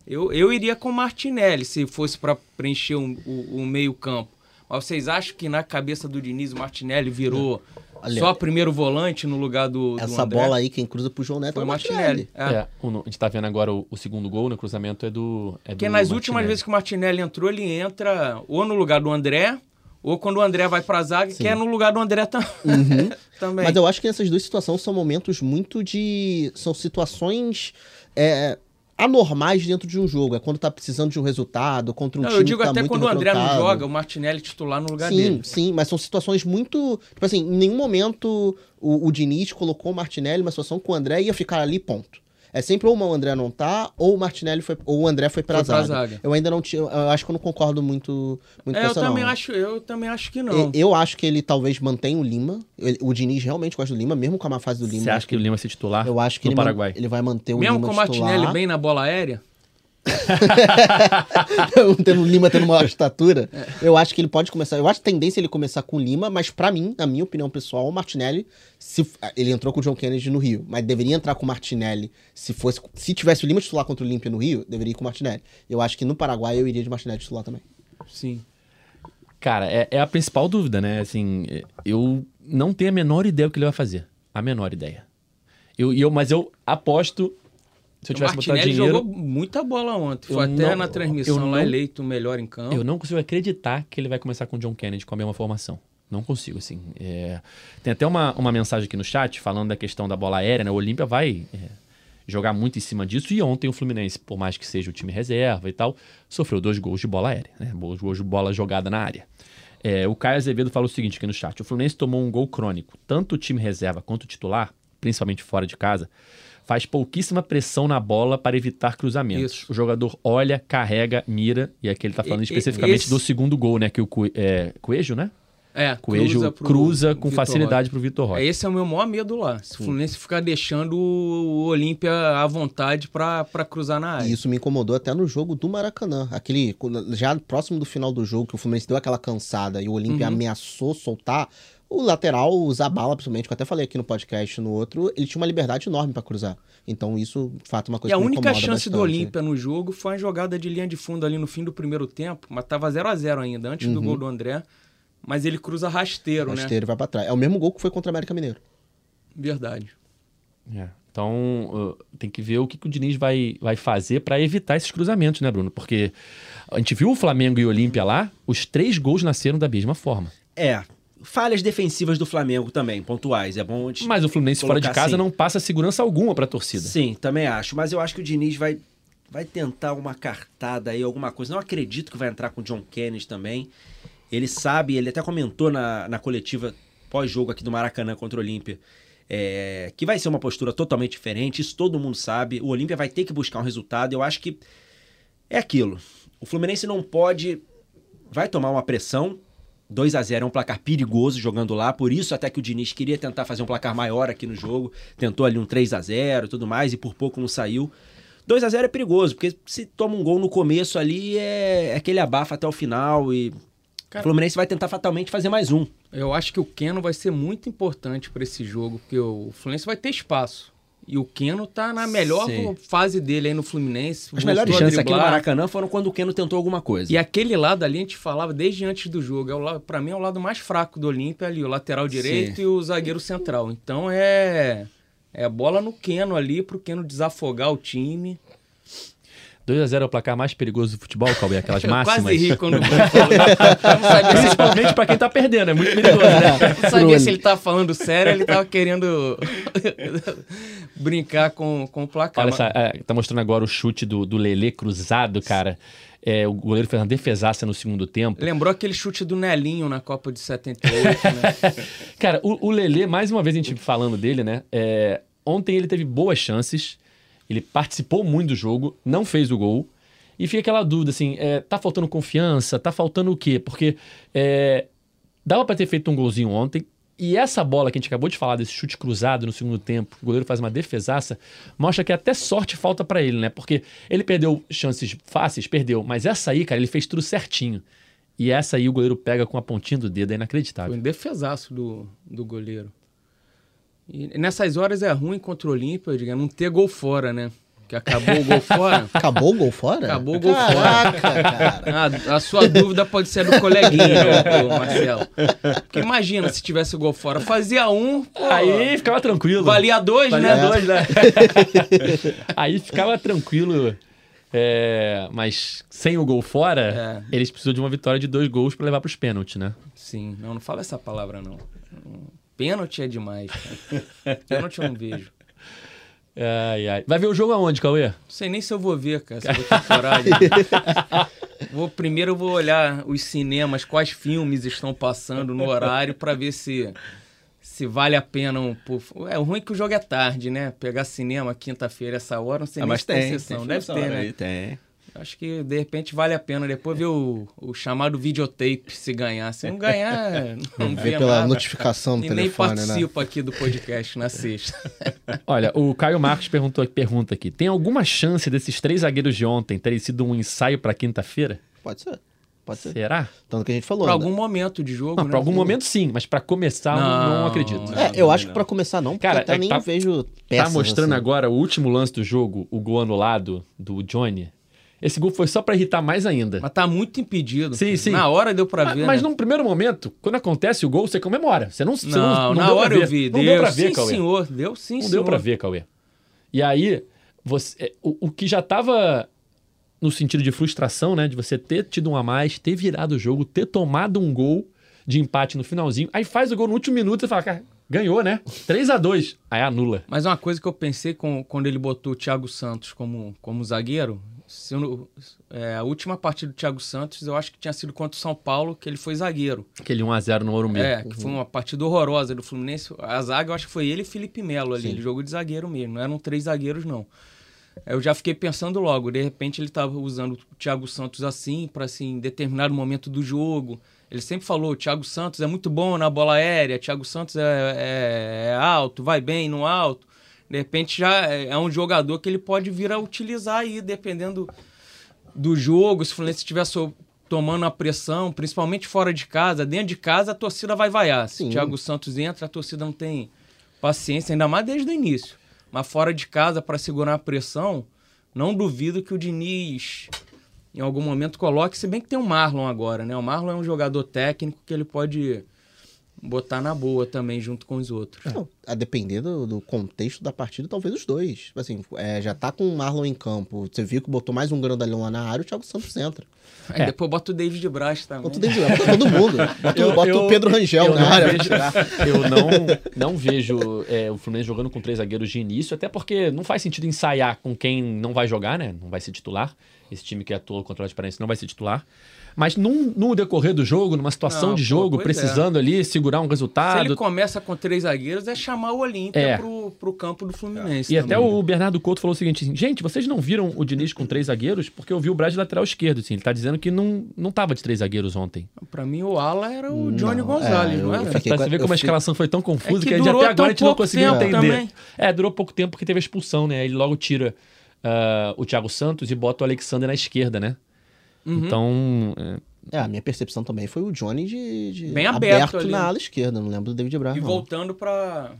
[0.06, 4.30] Eu, eu iria com o Martinelli se fosse para preencher um- o, o meio campo.
[4.68, 7.60] Mas vocês acham que na cabeça do Diniz o Martinelli virou
[8.02, 10.38] Olha, só primeiro volante no lugar do, do Essa André?
[10.40, 12.28] bola aí, quem cruza pro João Neto foi é o Martinelli.
[12.34, 12.56] Martinelli.
[12.56, 12.60] É.
[12.60, 15.58] É, o a gente tá vendo agora o, o segundo gol, no cruzamento é do.
[15.64, 16.48] É Porque do nas últimas Martinelli.
[16.48, 19.58] vezes que o Martinelli entrou, ele entra ou no lugar do André,
[20.02, 22.40] ou quando o André vai pra zaga, que é no lugar do André tam-
[23.38, 23.64] também.
[23.64, 26.50] Mas eu acho que essas duas situações são momentos muito de.
[26.54, 27.72] São situações
[28.16, 28.58] é,
[28.96, 30.34] anormais dentro de um jogo.
[30.34, 32.86] É quando tá precisando de um resultado, contra um Não, time eu digo tá até
[32.86, 35.40] quando o André não joga, o Martinelli titular no lugar Sim, dele.
[35.42, 37.00] sim, mas são situações muito.
[37.14, 40.94] Tipo assim, em nenhum momento o, o Diniz colocou o Martinelli numa situação que o
[40.94, 42.20] André ia ficar ali, ponto.
[42.52, 44.76] É sempre ou o André não tá, ou o Martinelli foi.
[44.84, 45.86] Ou o André foi pra, Foi pra zaga.
[46.08, 46.20] zaga.
[46.22, 46.82] Eu ainda não tinha.
[46.82, 49.30] Eu acho que eu não concordo muito, muito É, com eu essa, também não.
[49.30, 50.70] acho, eu também acho que não.
[50.74, 52.58] E- Eu acho que ele talvez mantenha o Lima.
[52.78, 55.04] Ele- o Diniz realmente gosta do Lima, mesmo com a má fase do Lima.
[55.04, 56.92] Você acha que o Lima vai ser titular Eu acho que no ele, Paraguai?
[56.96, 58.52] ele vai manter o Mesmo Lima com o Martinelli titular.
[58.52, 59.40] bem na bola aérea,
[62.04, 63.48] tendo o Lima tendo maior estatura,
[63.82, 64.78] eu acho que ele pode começar.
[64.78, 67.88] Eu acho tendência é ele começar com Lima, mas pra mim, na minha opinião pessoal,
[67.88, 68.46] o Martinelli,
[68.78, 72.10] se, ele entrou com o John Kennedy no Rio, mas deveria entrar com o Martinelli.
[72.34, 75.02] Se fosse, se tivesse o Lima titular contra o Olímpia no Rio, deveria ir com
[75.02, 75.42] o Martinelli.
[75.68, 77.62] Eu acho que no Paraguai eu iria de Martinelli titular também.
[78.08, 78.42] sim.
[79.40, 81.00] Cara, é, é a principal dúvida, né?
[81.00, 84.06] Assim, é, eu não tenho a menor ideia do que ele vai fazer.
[84.34, 85.04] A menor ideia.
[85.78, 87.32] Eu, eu, mas eu aposto.
[88.02, 88.86] Se eu O tivesse botado dinheiro.
[88.86, 90.32] jogou muita bola ontem.
[90.32, 92.74] Foi até não- na transmissão lá não- eleito o melhor em campo.
[92.74, 95.34] Eu não consigo acreditar que ele vai começar com o John Kennedy com a mesma
[95.34, 95.78] formação.
[96.10, 96.80] Não consigo, assim.
[96.98, 97.40] É,
[97.82, 100.70] Tem até uma, uma mensagem aqui no chat falando da questão da bola aérea, né?
[100.70, 101.58] O Olímpia vai é,
[102.26, 103.32] jogar muito em cima disso.
[103.34, 105.94] E ontem o Fluminense, por mais que seja o time reserva e tal,
[106.28, 107.70] sofreu dois gols de bola aérea, né?
[107.74, 109.26] Dois gols de bola jogada na área.
[109.84, 112.48] É, o Caio Azevedo fala o seguinte aqui no chat: o Fluminense tomou um gol
[112.48, 112.98] crônico.
[113.06, 116.08] Tanto o time reserva quanto o titular, principalmente fora de casa,
[116.66, 119.52] faz pouquíssima pressão na bola para evitar cruzamentos.
[119.62, 119.66] Isso.
[119.72, 123.56] O jogador olha, carrega, mira, e aqui ele tá falando E- especificamente esse- do segundo
[123.56, 123.90] gol, né?
[123.90, 125.30] Que o Cue- é, Coelho, né?
[125.72, 127.90] É, Coelho cruza, pro com Vitor facilidade Roque.
[127.90, 128.40] pro Vitor Roque.
[128.40, 129.62] É, Esse é o meu maior medo lá.
[129.62, 134.26] Se o Fluminense ficar deixando o Olímpia à vontade pra, pra cruzar na área.
[134.28, 136.28] E isso me incomodou até no jogo do Maracanã.
[136.32, 136.76] Aquele,
[137.12, 140.26] já próximo do final do jogo, que o Fluminense deu aquela cansada e o Olímpia
[140.26, 140.34] Uhum.
[140.34, 141.48] ameaçou soltar.
[141.90, 145.26] O lateral, o Zabala, principalmente, que eu até falei aqui no podcast no outro, ele
[145.26, 146.56] tinha uma liberdade enorme pra cruzar.
[146.86, 148.98] Então, isso, de fato, é uma coisa E a que me única incomoda chance do
[148.98, 149.16] bastante.
[149.16, 152.06] Olímpia no jogo foi uma jogada de linha de fundo ali no fim do primeiro
[152.06, 154.62] tempo, mas tava 0 a 0 ainda, antes do gol do André.
[155.26, 156.60] Mas ele cruza rasteiro, O né?
[156.62, 157.26] rasteiro vai pra trás.
[157.26, 158.60] É o mesmo gol que foi contra o América Mineiro.
[159.36, 159.90] Verdade.
[160.74, 160.88] É.
[161.10, 164.76] Então, uh, tem que ver o que, que o Diniz vai, vai fazer para evitar
[164.76, 165.70] esses cruzamentos, né, Bruno?
[165.70, 166.12] Porque
[166.70, 169.94] a gente viu o Flamengo e o Olímpia lá, os três gols nasceram da mesma
[169.94, 170.30] forma.
[170.54, 170.84] É.
[171.22, 173.56] Falhas defensivas do Flamengo também, pontuais.
[173.56, 175.16] É bom Mas o Fluminense fora de casa assim.
[175.16, 176.82] não passa segurança alguma para a torcida.
[176.82, 177.76] Sim, também acho.
[177.76, 178.78] Mas eu acho que o Diniz vai,
[179.30, 181.52] vai tentar uma cartada aí, alguma coisa.
[181.52, 183.68] Não acredito que vai entrar com o John Kennedy também.
[184.32, 186.74] Ele sabe, ele até comentou na, na coletiva
[187.10, 188.78] pós-jogo aqui do Maracanã contra o Olímpia.
[189.28, 192.60] é, que vai ser uma postura totalmente diferente, isso todo mundo sabe.
[192.60, 194.12] O Olímpia vai ter que buscar um resultado.
[194.12, 194.58] Eu acho que
[195.48, 195.98] é aquilo.
[196.40, 197.60] O Fluminense não pode.
[198.32, 199.38] Vai tomar uma pressão.
[199.90, 202.92] 2 a 0 é um placar perigoso jogando lá, por isso até que o Diniz
[202.92, 206.46] queria tentar fazer um placar maior aqui no jogo, tentou ali um 3 a 0
[206.46, 207.90] e tudo mais, e por pouco não saiu.
[208.46, 211.96] 2 a 0 é perigoso, porque se toma um gol no começo ali, é, é
[211.96, 213.52] aquele abafa até o final e
[214.08, 215.86] Cara- o Fluminense vai tentar fatalmente fazer mais um.
[216.12, 219.86] Eu acho que o Keno vai ser muito importante para esse jogo, porque o Fluminense
[219.86, 220.72] vai ter espaço.
[221.10, 222.76] E o Keno tá na melhor Sim.
[222.76, 224.30] fase dele aí no Fluminense.
[224.32, 225.18] As melhores chances aqui no.
[225.18, 227.12] Maracanã foram quando o Keno tentou alguma coisa.
[227.12, 229.50] E aquele lado ali a gente falava desde antes do jogo.
[229.50, 232.06] É o lado, para mim é o lado mais fraco do Olímpia ali, o lateral
[232.06, 232.62] direito Sim.
[232.62, 233.72] e o zagueiro central.
[233.72, 234.86] Então é
[235.34, 238.38] é bola no Keno ali pro Keno desafogar o time.
[239.70, 242.22] 2x0 é o placar mais perigoso do futebol, Cauê, aquelas Eu máximas.
[242.22, 243.32] quase ri quando o Bruno falou.
[243.32, 246.58] Eu não sabia, se, Principalmente pra quem tá perdendo, é muito perigoso, né?
[246.78, 249.38] eu não sabia se ele tava falando sério ele tava querendo
[250.96, 252.44] brincar com, com o placar.
[252.44, 255.78] Olha, Mas- essa, é, tá mostrando agora o chute do, do Lelê cruzado, cara.
[256.22, 258.44] É, o goleiro fez uma defesaça no segundo tempo.
[258.44, 261.74] Lembrou aquele chute do Nelinho na Copa de 78, né?
[262.18, 264.62] Cara, o, o Lelê, mais uma vez a gente falando dele, né?
[264.70, 266.98] é, ontem ele teve boas chances,
[267.50, 269.88] ele participou muito do jogo, não fez o gol.
[270.38, 272.78] E fica aquela dúvida, assim, é, tá faltando confiança?
[272.78, 273.58] Tá faltando o quê?
[273.58, 273.96] Porque
[274.32, 274.86] é,
[275.44, 276.86] dava pra ter feito um golzinho ontem.
[277.18, 280.16] E essa bola que a gente acabou de falar, desse chute cruzado no segundo tempo,
[280.22, 281.38] o goleiro faz uma defesaça,
[281.76, 283.50] mostra que até sorte falta pra ele, né?
[283.50, 286.02] Porque ele perdeu chances fáceis, perdeu.
[286.02, 287.82] Mas essa aí, cara, ele fez tudo certinho.
[288.38, 290.92] E essa aí o goleiro pega com a pontinha do dedo, é inacreditável.
[290.92, 292.90] Foi um defesaço do, do goleiro.
[294.12, 297.50] E nessas horas é ruim contra o Olímpia, diga, não ter gol fora, né?
[297.88, 299.08] Que acabou o gol fora.
[299.12, 300.06] Acabou o gol fora?
[300.06, 301.82] Acabou o gol Caraca, cara.
[302.30, 304.24] Ah, a sua dúvida pode ser do coleguinha,
[304.64, 305.26] ô, Marcelo.
[305.82, 307.40] Porque imagina se tivesse o gol fora.
[307.40, 309.64] Fazia um, pô, Aí ficava tranquilo.
[309.64, 310.68] valia dois, Valia né?
[310.68, 311.06] dois, né?
[312.56, 313.96] Aí ficava tranquilo.
[314.52, 317.34] é, mas sem o gol fora, É.
[317.36, 319.74] eles precisam de uma vitória de dois gols pra levar pros pênaltis, né?
[319.96, 321.56] Sim, não, não fala essa palavra, não.
[322.60, 323.50] Pênalti é demais.
[323.50, 324.36] cara.
[324.48, 325.32] Pênalti eu não vejo.
[326.36, 327.04] Ai, ai.
[327.06, 328.08] Vai ver o jogo aonde, Cauê?
[328.08, 330.32] Não sei nem se eu vou ver, cara, se eu vou ter coragem.
[331.72, 336.52] vou, primeiro eu vou olhar os cinemas, quais filmes estão passando no horário pra ver
[336.52, 336.92] se
[337.62, 340.72] se vale a pena um pô, É ruim que o jogo é tarde, né?
[340.78, 343.58] Pegar cinema quinta-feira essa hora, não sei Ah, nem mas se tem, tem, sessão.
[343.58, 344.18] tem Deve ter, né?
[344.20, 344.78] aí, Tem.
[345.20, 349.52] Acho que de repente vale a pena depois ver o, o chamado videotape se ganhar.
[349.52, 351.46] Se não ganhar, não Vê pela nada.
[351.46, 352.86] notificação no E nem telefone, né?
[352.86, 354.72] participo aqui do podcast na sexta.
[355.46, 359.78] Olha, o Caio Marcos perguntou, pergunta aqui: tem alguma chance desses três zagueiros de ontem
[359.78, 361.60] terem sido um ensaio pra quinta-feira?
[361.82, 362.18] Pode ser.
[362.64, 362.92] Pode ser.
[362.92, 363.28] Será?
[363.48, 364.04] Tanto que a gente falou.
[364.04, 364.12] Por né?
[364.12, 365.30] algum momento de jogo, Não, né?
[365.30, 367.92] pra algum momento sim, mas pra começar não, não acredito.
[367.94, 368.06] é.
[368.06, 368.52] É, eu acho não.
[368.52, 371.20] que pra começar não, porque Cara, até é nem tá- vejo peças Tá mostrando assim.
[371.20, 374.50] agora o último lance do jogo, o gol anulado do Johnny.
[375.02, 376.58] Esse gol foi só pra irritar mais ainda.
[376.60, 377.74] Mas tá muito impedido.
[377.74, 378.10] Sim, sim.
[378.10, 379.06] Na hora deu pra Ma- ver.
[379.06, 379.28] Mas né?
[379.28, 381.70] num primeiro momento, quando acontece o gol, você comemora.
[381.70, 383.30] Você não, você Não, não, não na hora eu vi.
[383.30, 384.08] Não deu, deu pra ver, sim, Cauê.
[384.08, 384.46] senhor.
[384.46, 385.12] Deu sim, Não senhor.
[385.12, 385.84] deu pra ver, Cauê.
[386.52, 387.02] E aí,
[387.44, 389.26] você, é, o, o que já tava
[390.00, 391.28] no sentido de frustração, né?
[391.28, 394.66] De você ter tido um a mais, ter virado o jogo, ter tomado um gol
[395.06, 396.10] de empate no finalzinho.
[396.12, 398.40] Aí faz o gol no último minuto e fala, cara, ganhou, né?
[398.66, 400.04] 3 a 2 Aí anula.
[400.06, 403.64] Mas uma coisa que eu pensei com, quando ele botou o Thiago Santos como, como
[403.64, 404.20] zagueiro,
[404.52, 405.08] se eu não-
[405.48, 408.34] é, a última partida do Thiago Santos, eu acho que tinha sido contra o São
[408.34, 409.64] Paulo, que ele foi zagueiro.
[409.78, 412.92] Aquele 1x0 no Ouro É, que foi uma partida horrorosa do Fluminense.
[412.98, 414.88] A zaga, eu acho que foi ele e Felipe Melo ali.
[414.88, 415.94] Ele jogou de zagueiro mesmo.
[415.94, 417.06] Não eram três zagueiros, não.
[417.86, 419.12] Eu já fiquei pensando logo.
[419.12, 423.22] De repente, ele estava usando o Thiago Santos assim, para assim, em determinado momento do
[423.22, 423.80] jogo.
[424.10, 427.40] Ele sempre falou: o Thiago Santos é muito bom na bola aérea, Thiago Santos é,
[427.42, 430.06] é- é alto, vai bem no alto.
[430.50, 434.48] De repente, já é é um jogador que ele pode vir a utilizar aí, dependendo
[435.34, 436.92] do jogo, se o Fluminense estiver so-
[437.28, 441.28] tomando a pressão, principalmente fora de casa, dentro de casa a torcida vai vaiar.
[441.28, 441.48] Se Sim.
[441.48, 443.30] o Thiago Santos entra, a torcida não tem
[443.80, 445.36] paciência, ainda mais desde o início.
[445.70, 447.86] Mas fora de casa, para segurar a pressão,
[448.34, 450.08] não duvido que o Diniz
[450.74, 453.16] em algum momento coloque, se bem que tem o Marlon agora, né?
[453.16, 455.44] O Marlon é um jogador técnico que ele pode
[456.22, 458.32] botar na boa também junto com os outros.
[458.32, 461.50] Não, a depender do, do contexto da partida, talvez os dois.
[461.56, 463.68] Assim, é, já tá com o Marlon em campo.
[463.72, 466.26] Você viu que botou mais um grandalhão lá na área, o Thiago Santos entra.
[466.68, 466.86] Aí É.
[466.86, 468.22] depois bota o David Braz também.
[468.24, 469.36] Bota o David, bota todo mundo.
[469.62, 471.28] Bota, Eu- bota eu- o Pedro Rangel eu na área.
[471.32, 471.50] vejo-
[472.06, 472.48] eu não,
[473.12, 476.62] não vejo é, o Fluminense jogando com três zagueiros de início, até porque não faz
[476.62, 478.74] sentido ensaiar com quem não vai jogar, né?
[478.80, 479.56] Não vai ser titular.
[479.90, 481.84] Esse time que atua contra o Transparência não vai ser titular.
[482.36, 485.04] Mas num, no decorrer do jogo, numa situação Não, de pô, jogo, pois é.
[485.04, 486.84] precisando ali segurar um Se resultado.
[486.86, 489.36] ele começa com três zagueiros, é chamar o Olímpia É.
[489.36, 490.92] pro, pro campo do Fluminense.
[490.92, 491.32] E até também.
[491.32, 494.26] o Bernardo Couto falou o seguinte: assim, gente, vocês não viram o Diniz com três
[494.26, 494.68] zagueiros?
[494.68, 495.98] Porque eu vi o Braz de lateral esquerdo.
[496.00, 498.48] Assim, ele tá dizendo que não, não tava de três zagueiros ontem.
[498.70, 501.04] Pra mim, o ala era o Johnny Não, Gonzalez, é, não era?
[501.04, 503.48] Pra você ver como a escalação foi tão confusa É que que, até agora a
[503.48, 504.52] gente não pouco conseguiu tempo entender.
[504.52, 504.70] também.
[504.96, 506.64] É, durou pouco tempo porque teve a expulsão, né?
[506.64, 507.34] Ele logo tira
[507.82, 510.56] ah, o Thiago Santos e bota o Alexander na esquerda, né?
[511.26, 511.44] Uhum.
[511.44, 512.38] Então, é,
[512.72, 515.70] É, a minha percepção também foi o Johnny de, de Bem aberto ali.
[515.70, 516.40] na ala esquerda.
[516.40, 517.16] Não lembro do David Braz.
[517.16, 517.26] E não.
[517.26, 518.32] voltando pra.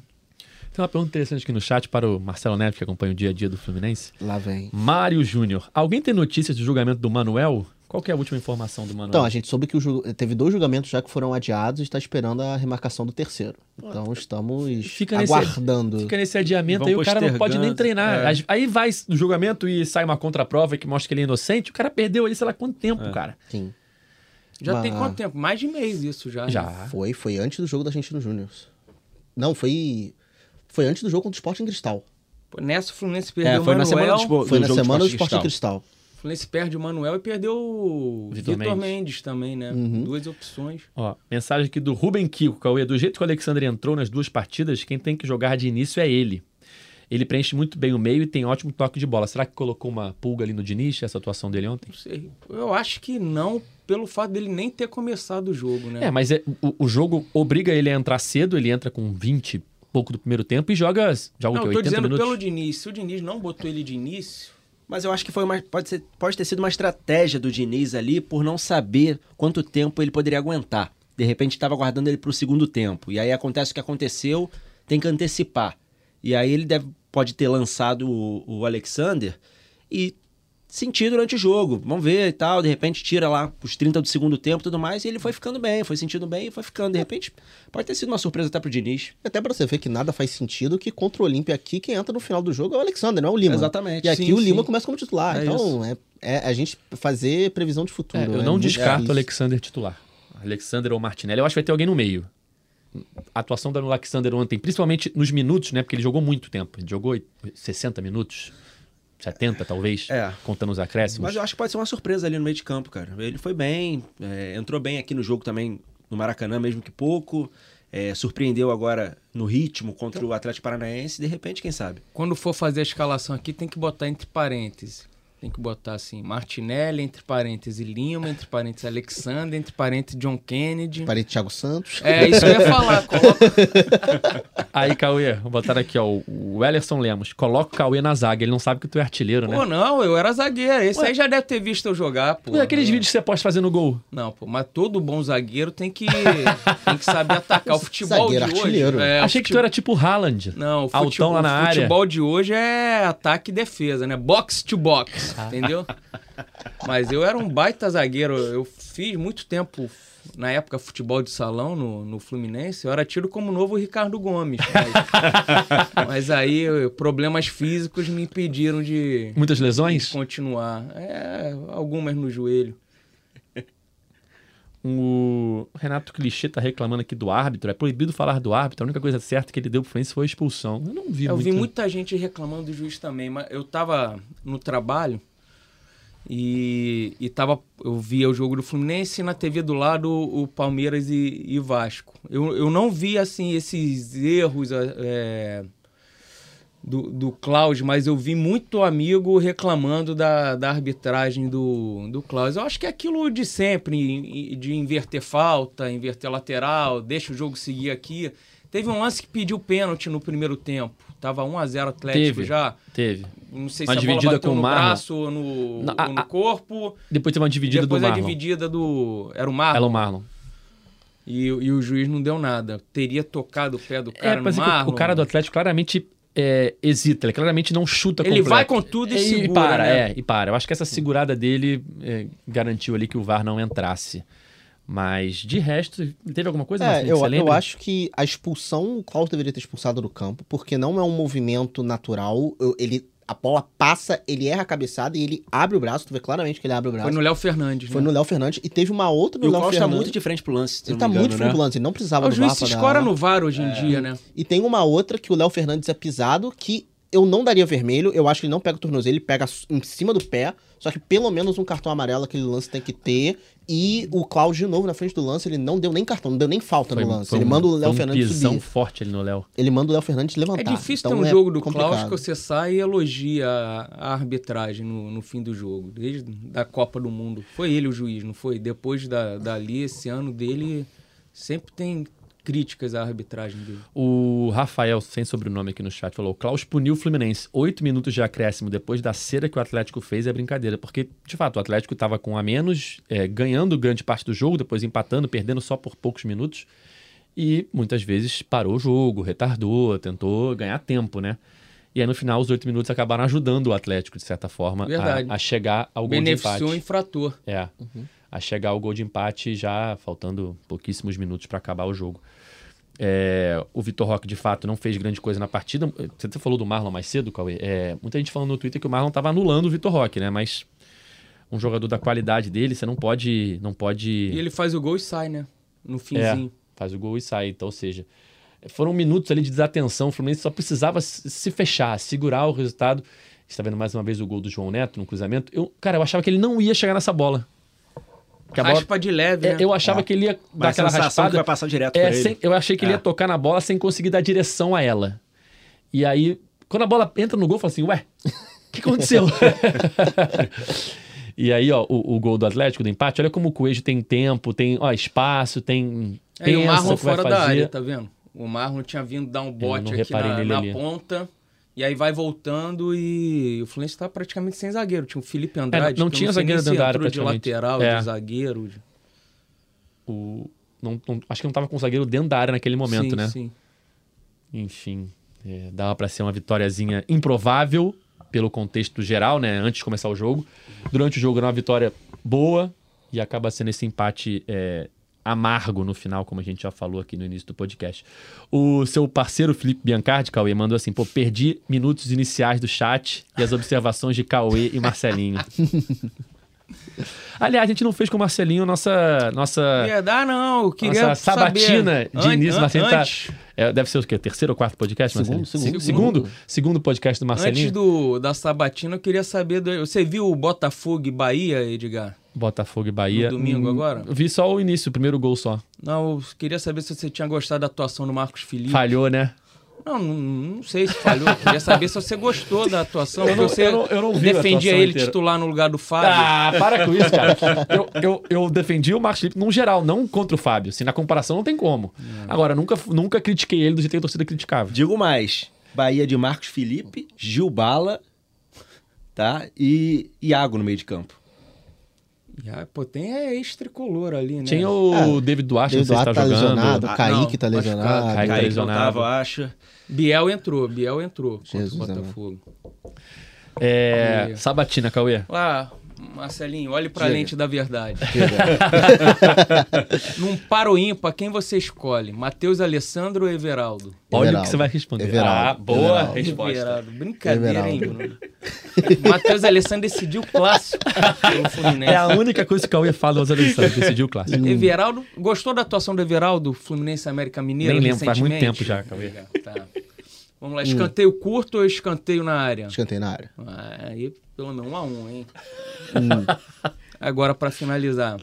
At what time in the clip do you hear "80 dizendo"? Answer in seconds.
61.78-62.02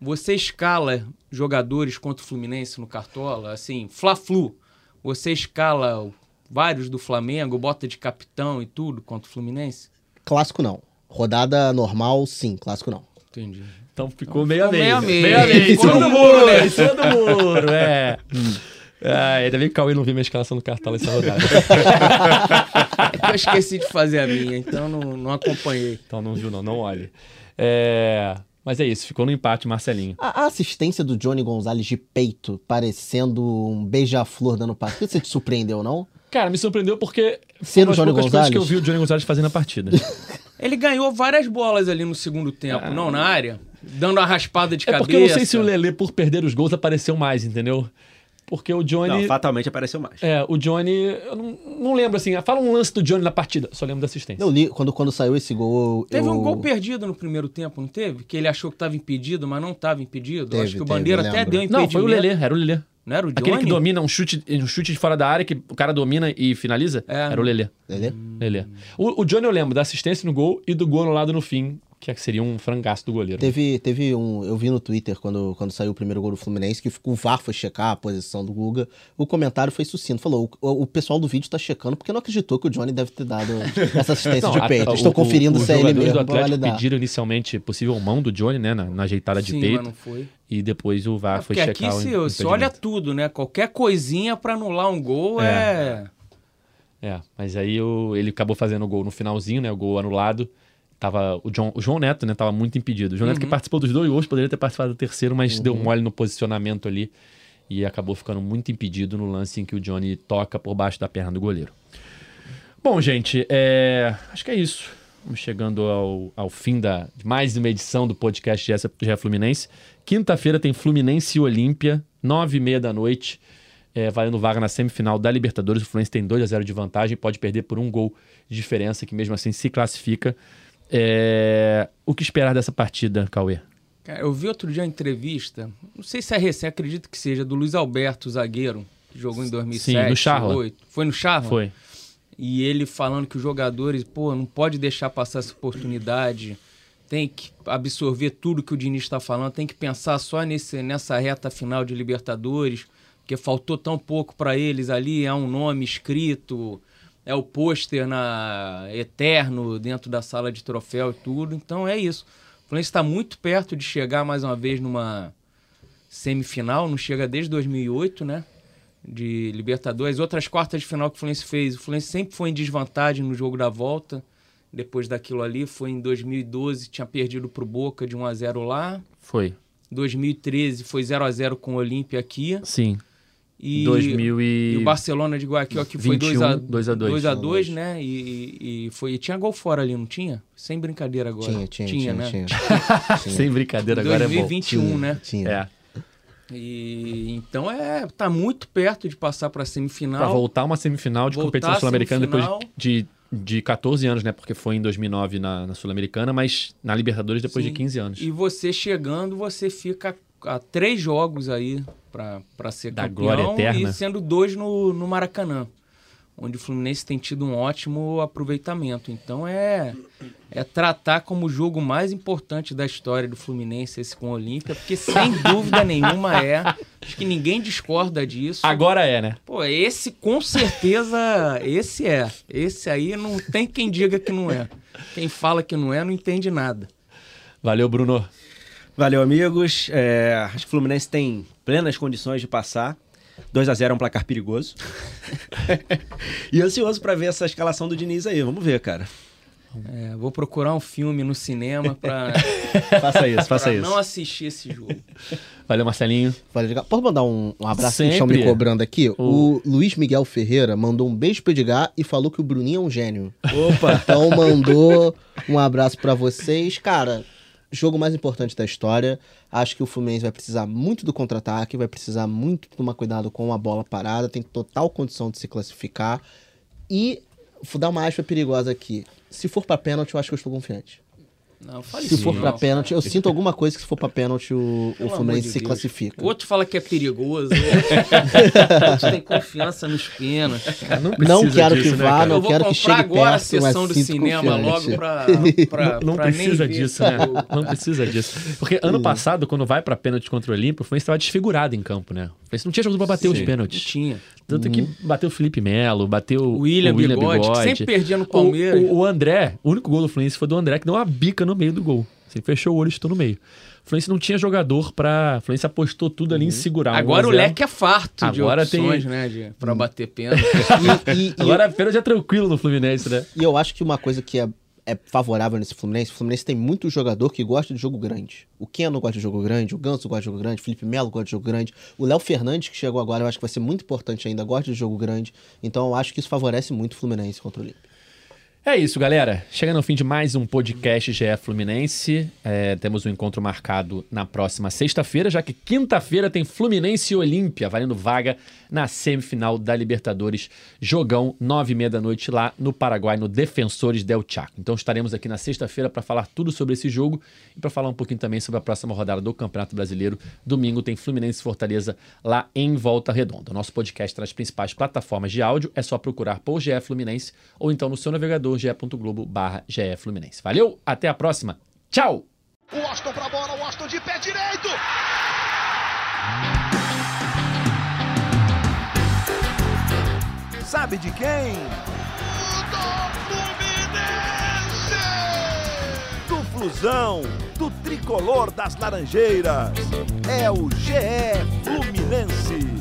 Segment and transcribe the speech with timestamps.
[0.00, 3.52] Você escala jogadores contra o Fluminense no Cartola?
[3.52, 4.56] Assim, Fla-Flu.
[5.02, 6.10] Você escala
[6.50, 9.90] vários do Flamengo, bota de capitão e tudo contra o Fluminense?
[10.24, 10.82] Clássico não.
[11.08, 12.56] Rodada normal, sim.
[12.56, 13.04] Clássico não.
[13.30, 13.62] Entendi.
[13.92, 14.82] Então ficou meio a meio.
[14.82, 15.22] meio a meio.
[15.22, 15.62] Meio a meio.
[15.62, 16.66] Em Ficou cima no do muro, muro, né?
[16.66, 18.18] Em cima do muro, é.
[19.02, 21.38] Ah, ainda bem que o Cauê não viu minha escalação no cartola essa rodada.
[23.12, 25.98] É que eu esqueci de fazer a minha, então não, não acompanhei.
[26.06, 27.10] Então não viu, não, não olhe.
[27.56, 30.14] É, Mas é isso, ficou no empate, Marcelinho.
[30.18, 35.06] A, a assistência do Johnny Gonzalez de peito, parecendo um beija-flor dando passe.
[35.06, 36.06] Você te surpreendeu, não?
[36.30, 38.68] Cara, me surpreendeu porque Ser foi o uma das Johnny coisas que eu Gonzalez?
[38.68, 39.90] vi o Johnny Gonzalez fazendo na partida.
[40.60, 42.90] Ele ganhou várias bolas ali no segundo tempo, Ah.
[42.90, 43.58] não na área.
[43.82, 44.98] dando uma raspada de É cabeça.
[45.04, 47.88] porque eu não sei se o Lelê, por perder os gols, apareceu mais, entendeu?
[48.50, 49.08] Porque o Johnny.
[49.22, 50.20] Não, fatalmente apareceu mais.
[50.20, 50.90] É, o Johnny.
[50.90, 52.32] Eu não, não lembro assim.
[52.44, 53.68] Fala um lance do Johnny na partida.
[53.70, 54.42] Só lembro da assistência.
[54.42, 56.04] Eu li, quando, quando saiu esse gol.
[56.10, 56.32] Teve eu...
[56.32, 58.24] um gol perdido no primeiro tempo, não teve?
[58.24, 60.48] Que ele achou que estava impedido, mas não estava impedido.
[60.48, 61.72] Teve, Acho que o teve, Bandeira eu até deu impedimento.
[61.72, 62.80] Não, foi o Lelê, era o Lelê.
[63.06, 63.48] Não era o Johnny?
[63.48, 66.34] Aquele que domina um chute, um chute de fora da área, que o cara domina
[66.36, 67.32] e finaliza, É.
[67.32, 67.68] era o Lelê.
[67.88, 68.12] Lelê?
[68.40, 68.64] Lelê.
[68.98, 71.40] O, o Johnny eu lembro da assistência no gol e do gol no lado no
[71.40, 73.38] fim, que seria um frangaço do goleiro.
[73.38, 74.42] Teve, teve um.
[74.42, 77.38] Eu vi no Twitter quando, quando saiu o primeiro gol do Fluminense que o VAR
[77.38, 78.88] foi checar a posição do Guga.
[79.18, 80.22] O comentário foi sucinto.
[80.22, 83.10] Falou: o, o pessoal do vídeo tá checando porque não acreditou que o Johnny deve
[83.10, 83.52] ter dado
[83.94, 84.90] essa assistência Não, de peito.
[84.90, 86.14] o- o- conferindo os se é ele mesmo.
[86.14, 89.76] do Atlético pediram inicialmente possível mão do Johnny, né, na, na ajeitada de Sim, peito.
[89.76, 90.26] mas não foi.
[90.48, 93.28] E depois o VAR É, foi porque checar aqui o se, olha tudo, né?
[93.28, 96.06] Qualquer coisinha pra anular um gol é...
[97.02, 99.70] É, mas aí o- ele acabou fazendo o gol no finalzinho, né?
[99.70, 100.48] O gol anulado.
[101.00, 102.34] Tava o, John, o João Neto, né?
[102.34, 103.14] Tava muito impedido.
[103.14, 105.74] O João Neto que participou dos dois gols, poderia ter participado do terceiro, mas deu
[105.74, 107.10] mole no posicionamento ali.
[107.68, 111.08] E acabou ficando muito impedido no lance em que o Johnny toca por baixo da
[111.08, 111.72] perna do goleiro.
[112.84, 114.90] Bom, gente, é, acho que é isso.
[115.24, 119.68] Vamos chegando ao, ao fim da, de mais uma edição do podcast GE Fluminense.
[120.04, 123.40] Quinta-feira tem Fluminense e Olímpia, nove e meia da noite
[123.94, 125.82] é, valendo vaga na semifinal da Libertadores.
[125.82, 128.14] O Fluminense tem 2 a 0 de vantagem, pode perder por um gol
[128.48, 130.36] de diferença, que mesmo assim se classifica.
[130.90, 133.60] É, O que esperar dessa partida, Cauê?
[134.02, 137.44] Cara, eu vi outro dia uma entrevista, não sei se é recém, acredito que seja,
[137.44, 140.10] do Luiz Alberto, zagueiro, que jogou em 2007.
[140.10, 140.48] no Charla.
[140.54, 140.76] 2008.
[140.88, 141.48] Foi no Charla?
[141.48, 141.72] Foi.
[142.36, 146.56] E ele falando que os jogadores, pô, não pode deixar passar essa oportunidade,
[147.08, 151.18] tem que absorver tudo que o Diniz está falando, tem que pensar só nesse, nessa
[151.18, 152.86] reta final de Libertadores,
[153.18, 156.80] porque faltou tão pouco para eles ali, é um nome escrito,
[157.30, 161.54] é o pôster na eterno dentro da sala de troféu e tudo.
[161.54, 162.26] Então é isso.
[162.64, 165.32] O Fluminense está muito perto de chegar mais uma vez numa
[166.08, 168.44] semifinal, não chega desde 2008, né?
[169.06, 170.18] De Libertadores.
[170.18, 173.34] Outras quartas de final que o Fluminense fez, o Fluminense sempre foi em desvantagem no
[173.34, 174.24] jogo da volta.
[174.72, 179.00] Depois daquilo ali, foi em 2012, tinha perdido pro Boca de 1 a 0 lá.
[179.20, 179.54] Foi.
[179.90, 182.58] 2013 foi 0 a 0 com o Olímpia aqui.
[182.64, 182.98] Sim.
[183.62, 184.72] E, 2000 e...
[184.72, 187.10] e o Barcelona de Guayaquil aqui foi 2 a 21, 2 a 2.
[187.10, 188.02] 2 a 2, né?
[188.02, 188.06] E,
[188.58, 190.42] e, e foi, e tinha gol fora ali, não tinha?
[190.56, 191.52] Sem brincadeira agora.
[191.52, 192.14] Tinha, tinha, tinha.
[192.14, 192.30] né?
[192.30, 192.46] tinha.
[193.18, 194.34] Sem brincadeira, agora é bom.
[194.34, 195.20] 2021, Tinha, né?
[195.22, 195.50] Tinha.
[195.50, 195.68] É.
[196.52, 200.20] E então é, tá muito perto de passar para semifinal.
[200.20, 202.44] Pra voltar uma semifinal de competição sul-americana depois
[202.76, 204.32] de, de 14 anos, né?
[204.32, 207.70] Porque foi em 2009 na, na sul-americana, mas na Libertadores depois Sim.
[207.70, 208.20] de 15 anos.
[208.20, 213.90] E você chegando, você fica a três jogos aí para ser Da campeão glória eterna.
[213.90, 215.66] e sendo dois no, no Maracanã,
[216.36, 219.10] onde o Fluminense tem tido um ótimo aproveitamento.
[219.10, 219.94] Então é
[220.50, 224.74] é tratar como o jogo mais importante da história do Fluminense esse com o Olímpia,
[224.74, 226.58] porque sem dúvida nenhuma é.
[227.00, 228.66] Acho que ninguém discorda disso.
[228.66, 229.36] Agora é, né?
[229.46, 232.28] Pô, esse com certeza, esse é.
[232.48, 234.68] Esse aí não tem quem diga que não é.
[235.14, 236.88] Quem fala que não é não entende nada.
[237.62, 238.26] Valeu, Bruno.
[239.00, 239.88] Valeu, amigos.
[239.94, 242.98] É, acho que o Fluminense tem plenas condições de passar.
[243.50, 244.74] 2 a 0 é um placar perigoso.
[246.52, 248.42] e ansioso pra ver essa escalação do Diniz aí.
[248.42, 249.08] Vamos ver, cara.
[249.90, 252.34] É, vou procurar um filme no cinema pra,
[253.00, 253.82] Faça isso, faça pra isso.
[253.88, 254.94] não assistir esse jogo.
[255.66, 256.34] Valeu, Marcelinho.
[256.52, 256.84] Valeu, legal.
[256.84, 259.08] Posso mandar um, um abraço que estão me cobrando aqui?
[259.16, 262.84] O Luiz Miguel Ferreira mandou um beijo pro Edgar e falou que o Bruninho é
[262.84, 263.32] um gênio.
[263.44, 263.94] Opa!
[263.94, 265.16] Então mandou
[265.48, 266.76] um abraço pra vocês.
[266.76, 267.24] Cara,
[267.70, 269.18] jogo mais importante da história.
[269.50, 273.52] Acho que o Fluminense vai precisar muito do contra-ataque, vai precisar muito tomar cuidado com
[273.52, 276.20] a bola parada, tem total condição de se classificar.
[276.88, 277.22] E
[277.62, 279.04] vou dar uma aspa perigosa aqui.
[279.30, 281.00] Se for pra pênalti, eu acho que eu estou confiante.
[281.62, 282.58] Não, fale Se isso for não, pra cara.
[282.60, 285.58] pênalti, eu sinto alguma coisa que se for pra pênalti, o, o Fluminense de se
[285.58, 285.66] Deus.
[285.66, 286.22] classifica.
[286.22, 287.50] O outro fala que é perigoso.
[288.86, 290.74] O outro tem confiança nos pênaltis.
[291.28, 292.26] Não quero que né, vá, cara?
[292.26, 294.64] não quero que chegue agora a perto, sessão mas do sinto cinema confiante.
[294.66, 295.26] logo pra,
[295.68, 297.18] pra, Não pra nem precisa ver disso, né?
[297.54, 298.38] Não precisa disso.
[298.58, 301.82] Porque ano passado, quando vai pra pênalti contra o Olímpio, o Fluminense estava desfigurado em
[301.82, 302.30] campo, né?
[302.52, 303.80] O Fluminense não tinha jogo pra bater os Não pênaltis.
[303.80, 304.20] tinha.
[304.46, 308.82] Tanto que bateu o Felipe Melo, bateu O William Bigode, que sempre perdia no Palmeiras.
[308.82, 311.04] O, o, o André, o único gol do Fluminense foi do André, que deu uma
[311.04, 312.04] bica no meio do gol.
[312.28, 313.38] Assim, fechou o olho e estou no meio.
[313.86, 315.36] O Fluminense não tinha jogador pra...
[315.38, 316.92] O Fluminense apostou tudo ali em segurar.
[316.92, 317.46] um Agora o 1 a 0.
[317.48, 319.28] leque é farto Agora de opções, tem- né?
[319.28, 320.42] De, pra bater pênalti.
[321.06, 323.24] E, e- e- Agora a pênalti é tranquilo no Fluminense, né?
[323.36, 324.48] E eu acho que uma coisa que é,
[324.86, 328.48] é favorável nesse Fluminense, o Fluminense tem muito jogador que gosta de jogo grande.
[328.58, 331.10] O Keno gosta de jogo grande, o Ganso gosta de jogo grande, o Felipe Melo
[331.10, 333.60] gosta de jogo grande, o Léo Fernandes, que chegou agora, eu acho que vai ser
[333.60, 335.32] muito importante ainda, gosta de jogo grande.
[335.62, 337.89] Então eu acho que isso favorece muito o Fluminense contra o Olímpio.
[338.62, 339.42] É isso, galera.
[339.50, 342.30] Chegando ao fim de mais um podcast GE Fluminense.
[342.44, 347.70] É, temos um encontro marcado na próxima sexta-feira, já que quinta-feira tem Fluminense e Olímpia,
[347.70, 348.36] valendo vaga
[348.70, 350.50] na semifinal da Libertadores.
[350.78, 354.52] Jogão, nove e meia da noite lá no Paraguai, no Defensores del Chaco.
[354.58, 357.18] Então estaremos aqui na sexta-feira para falar tudo sobre esse jogo
[357.56, 360.18] e para falar um pouquinho também sobre a próxima rodada do Campeonato Brasileiro.
[360.44, 363.54] Domingo tem Fluminense e Fortaleza lá em Volta Redonda.
[363.54, 367.88] Nosso podcast nas principais plataformas de áudio é só procurar por GE Fluminense ou então
[367.88, 370.42] no seu navegador ge.globo barra GE Fluminense.
[370.42, 371.58] Valeu, até a próxima.
[371.90, 372.24] Tchau!
[372.72, 374.68] O Washington pra bola, o Washington de pé direito!
[380.64, 381.54] Sabe de quem?
[382.70, 382.86] Do
[383.26, 384.94] Fluminense!
[386.28, 387.22] Do Flusão,
[387.58, 389.72] do tricolor das Laranjeiras.
[390.28, 390.94] É o GE
[391.64, 392.79] Fluminense.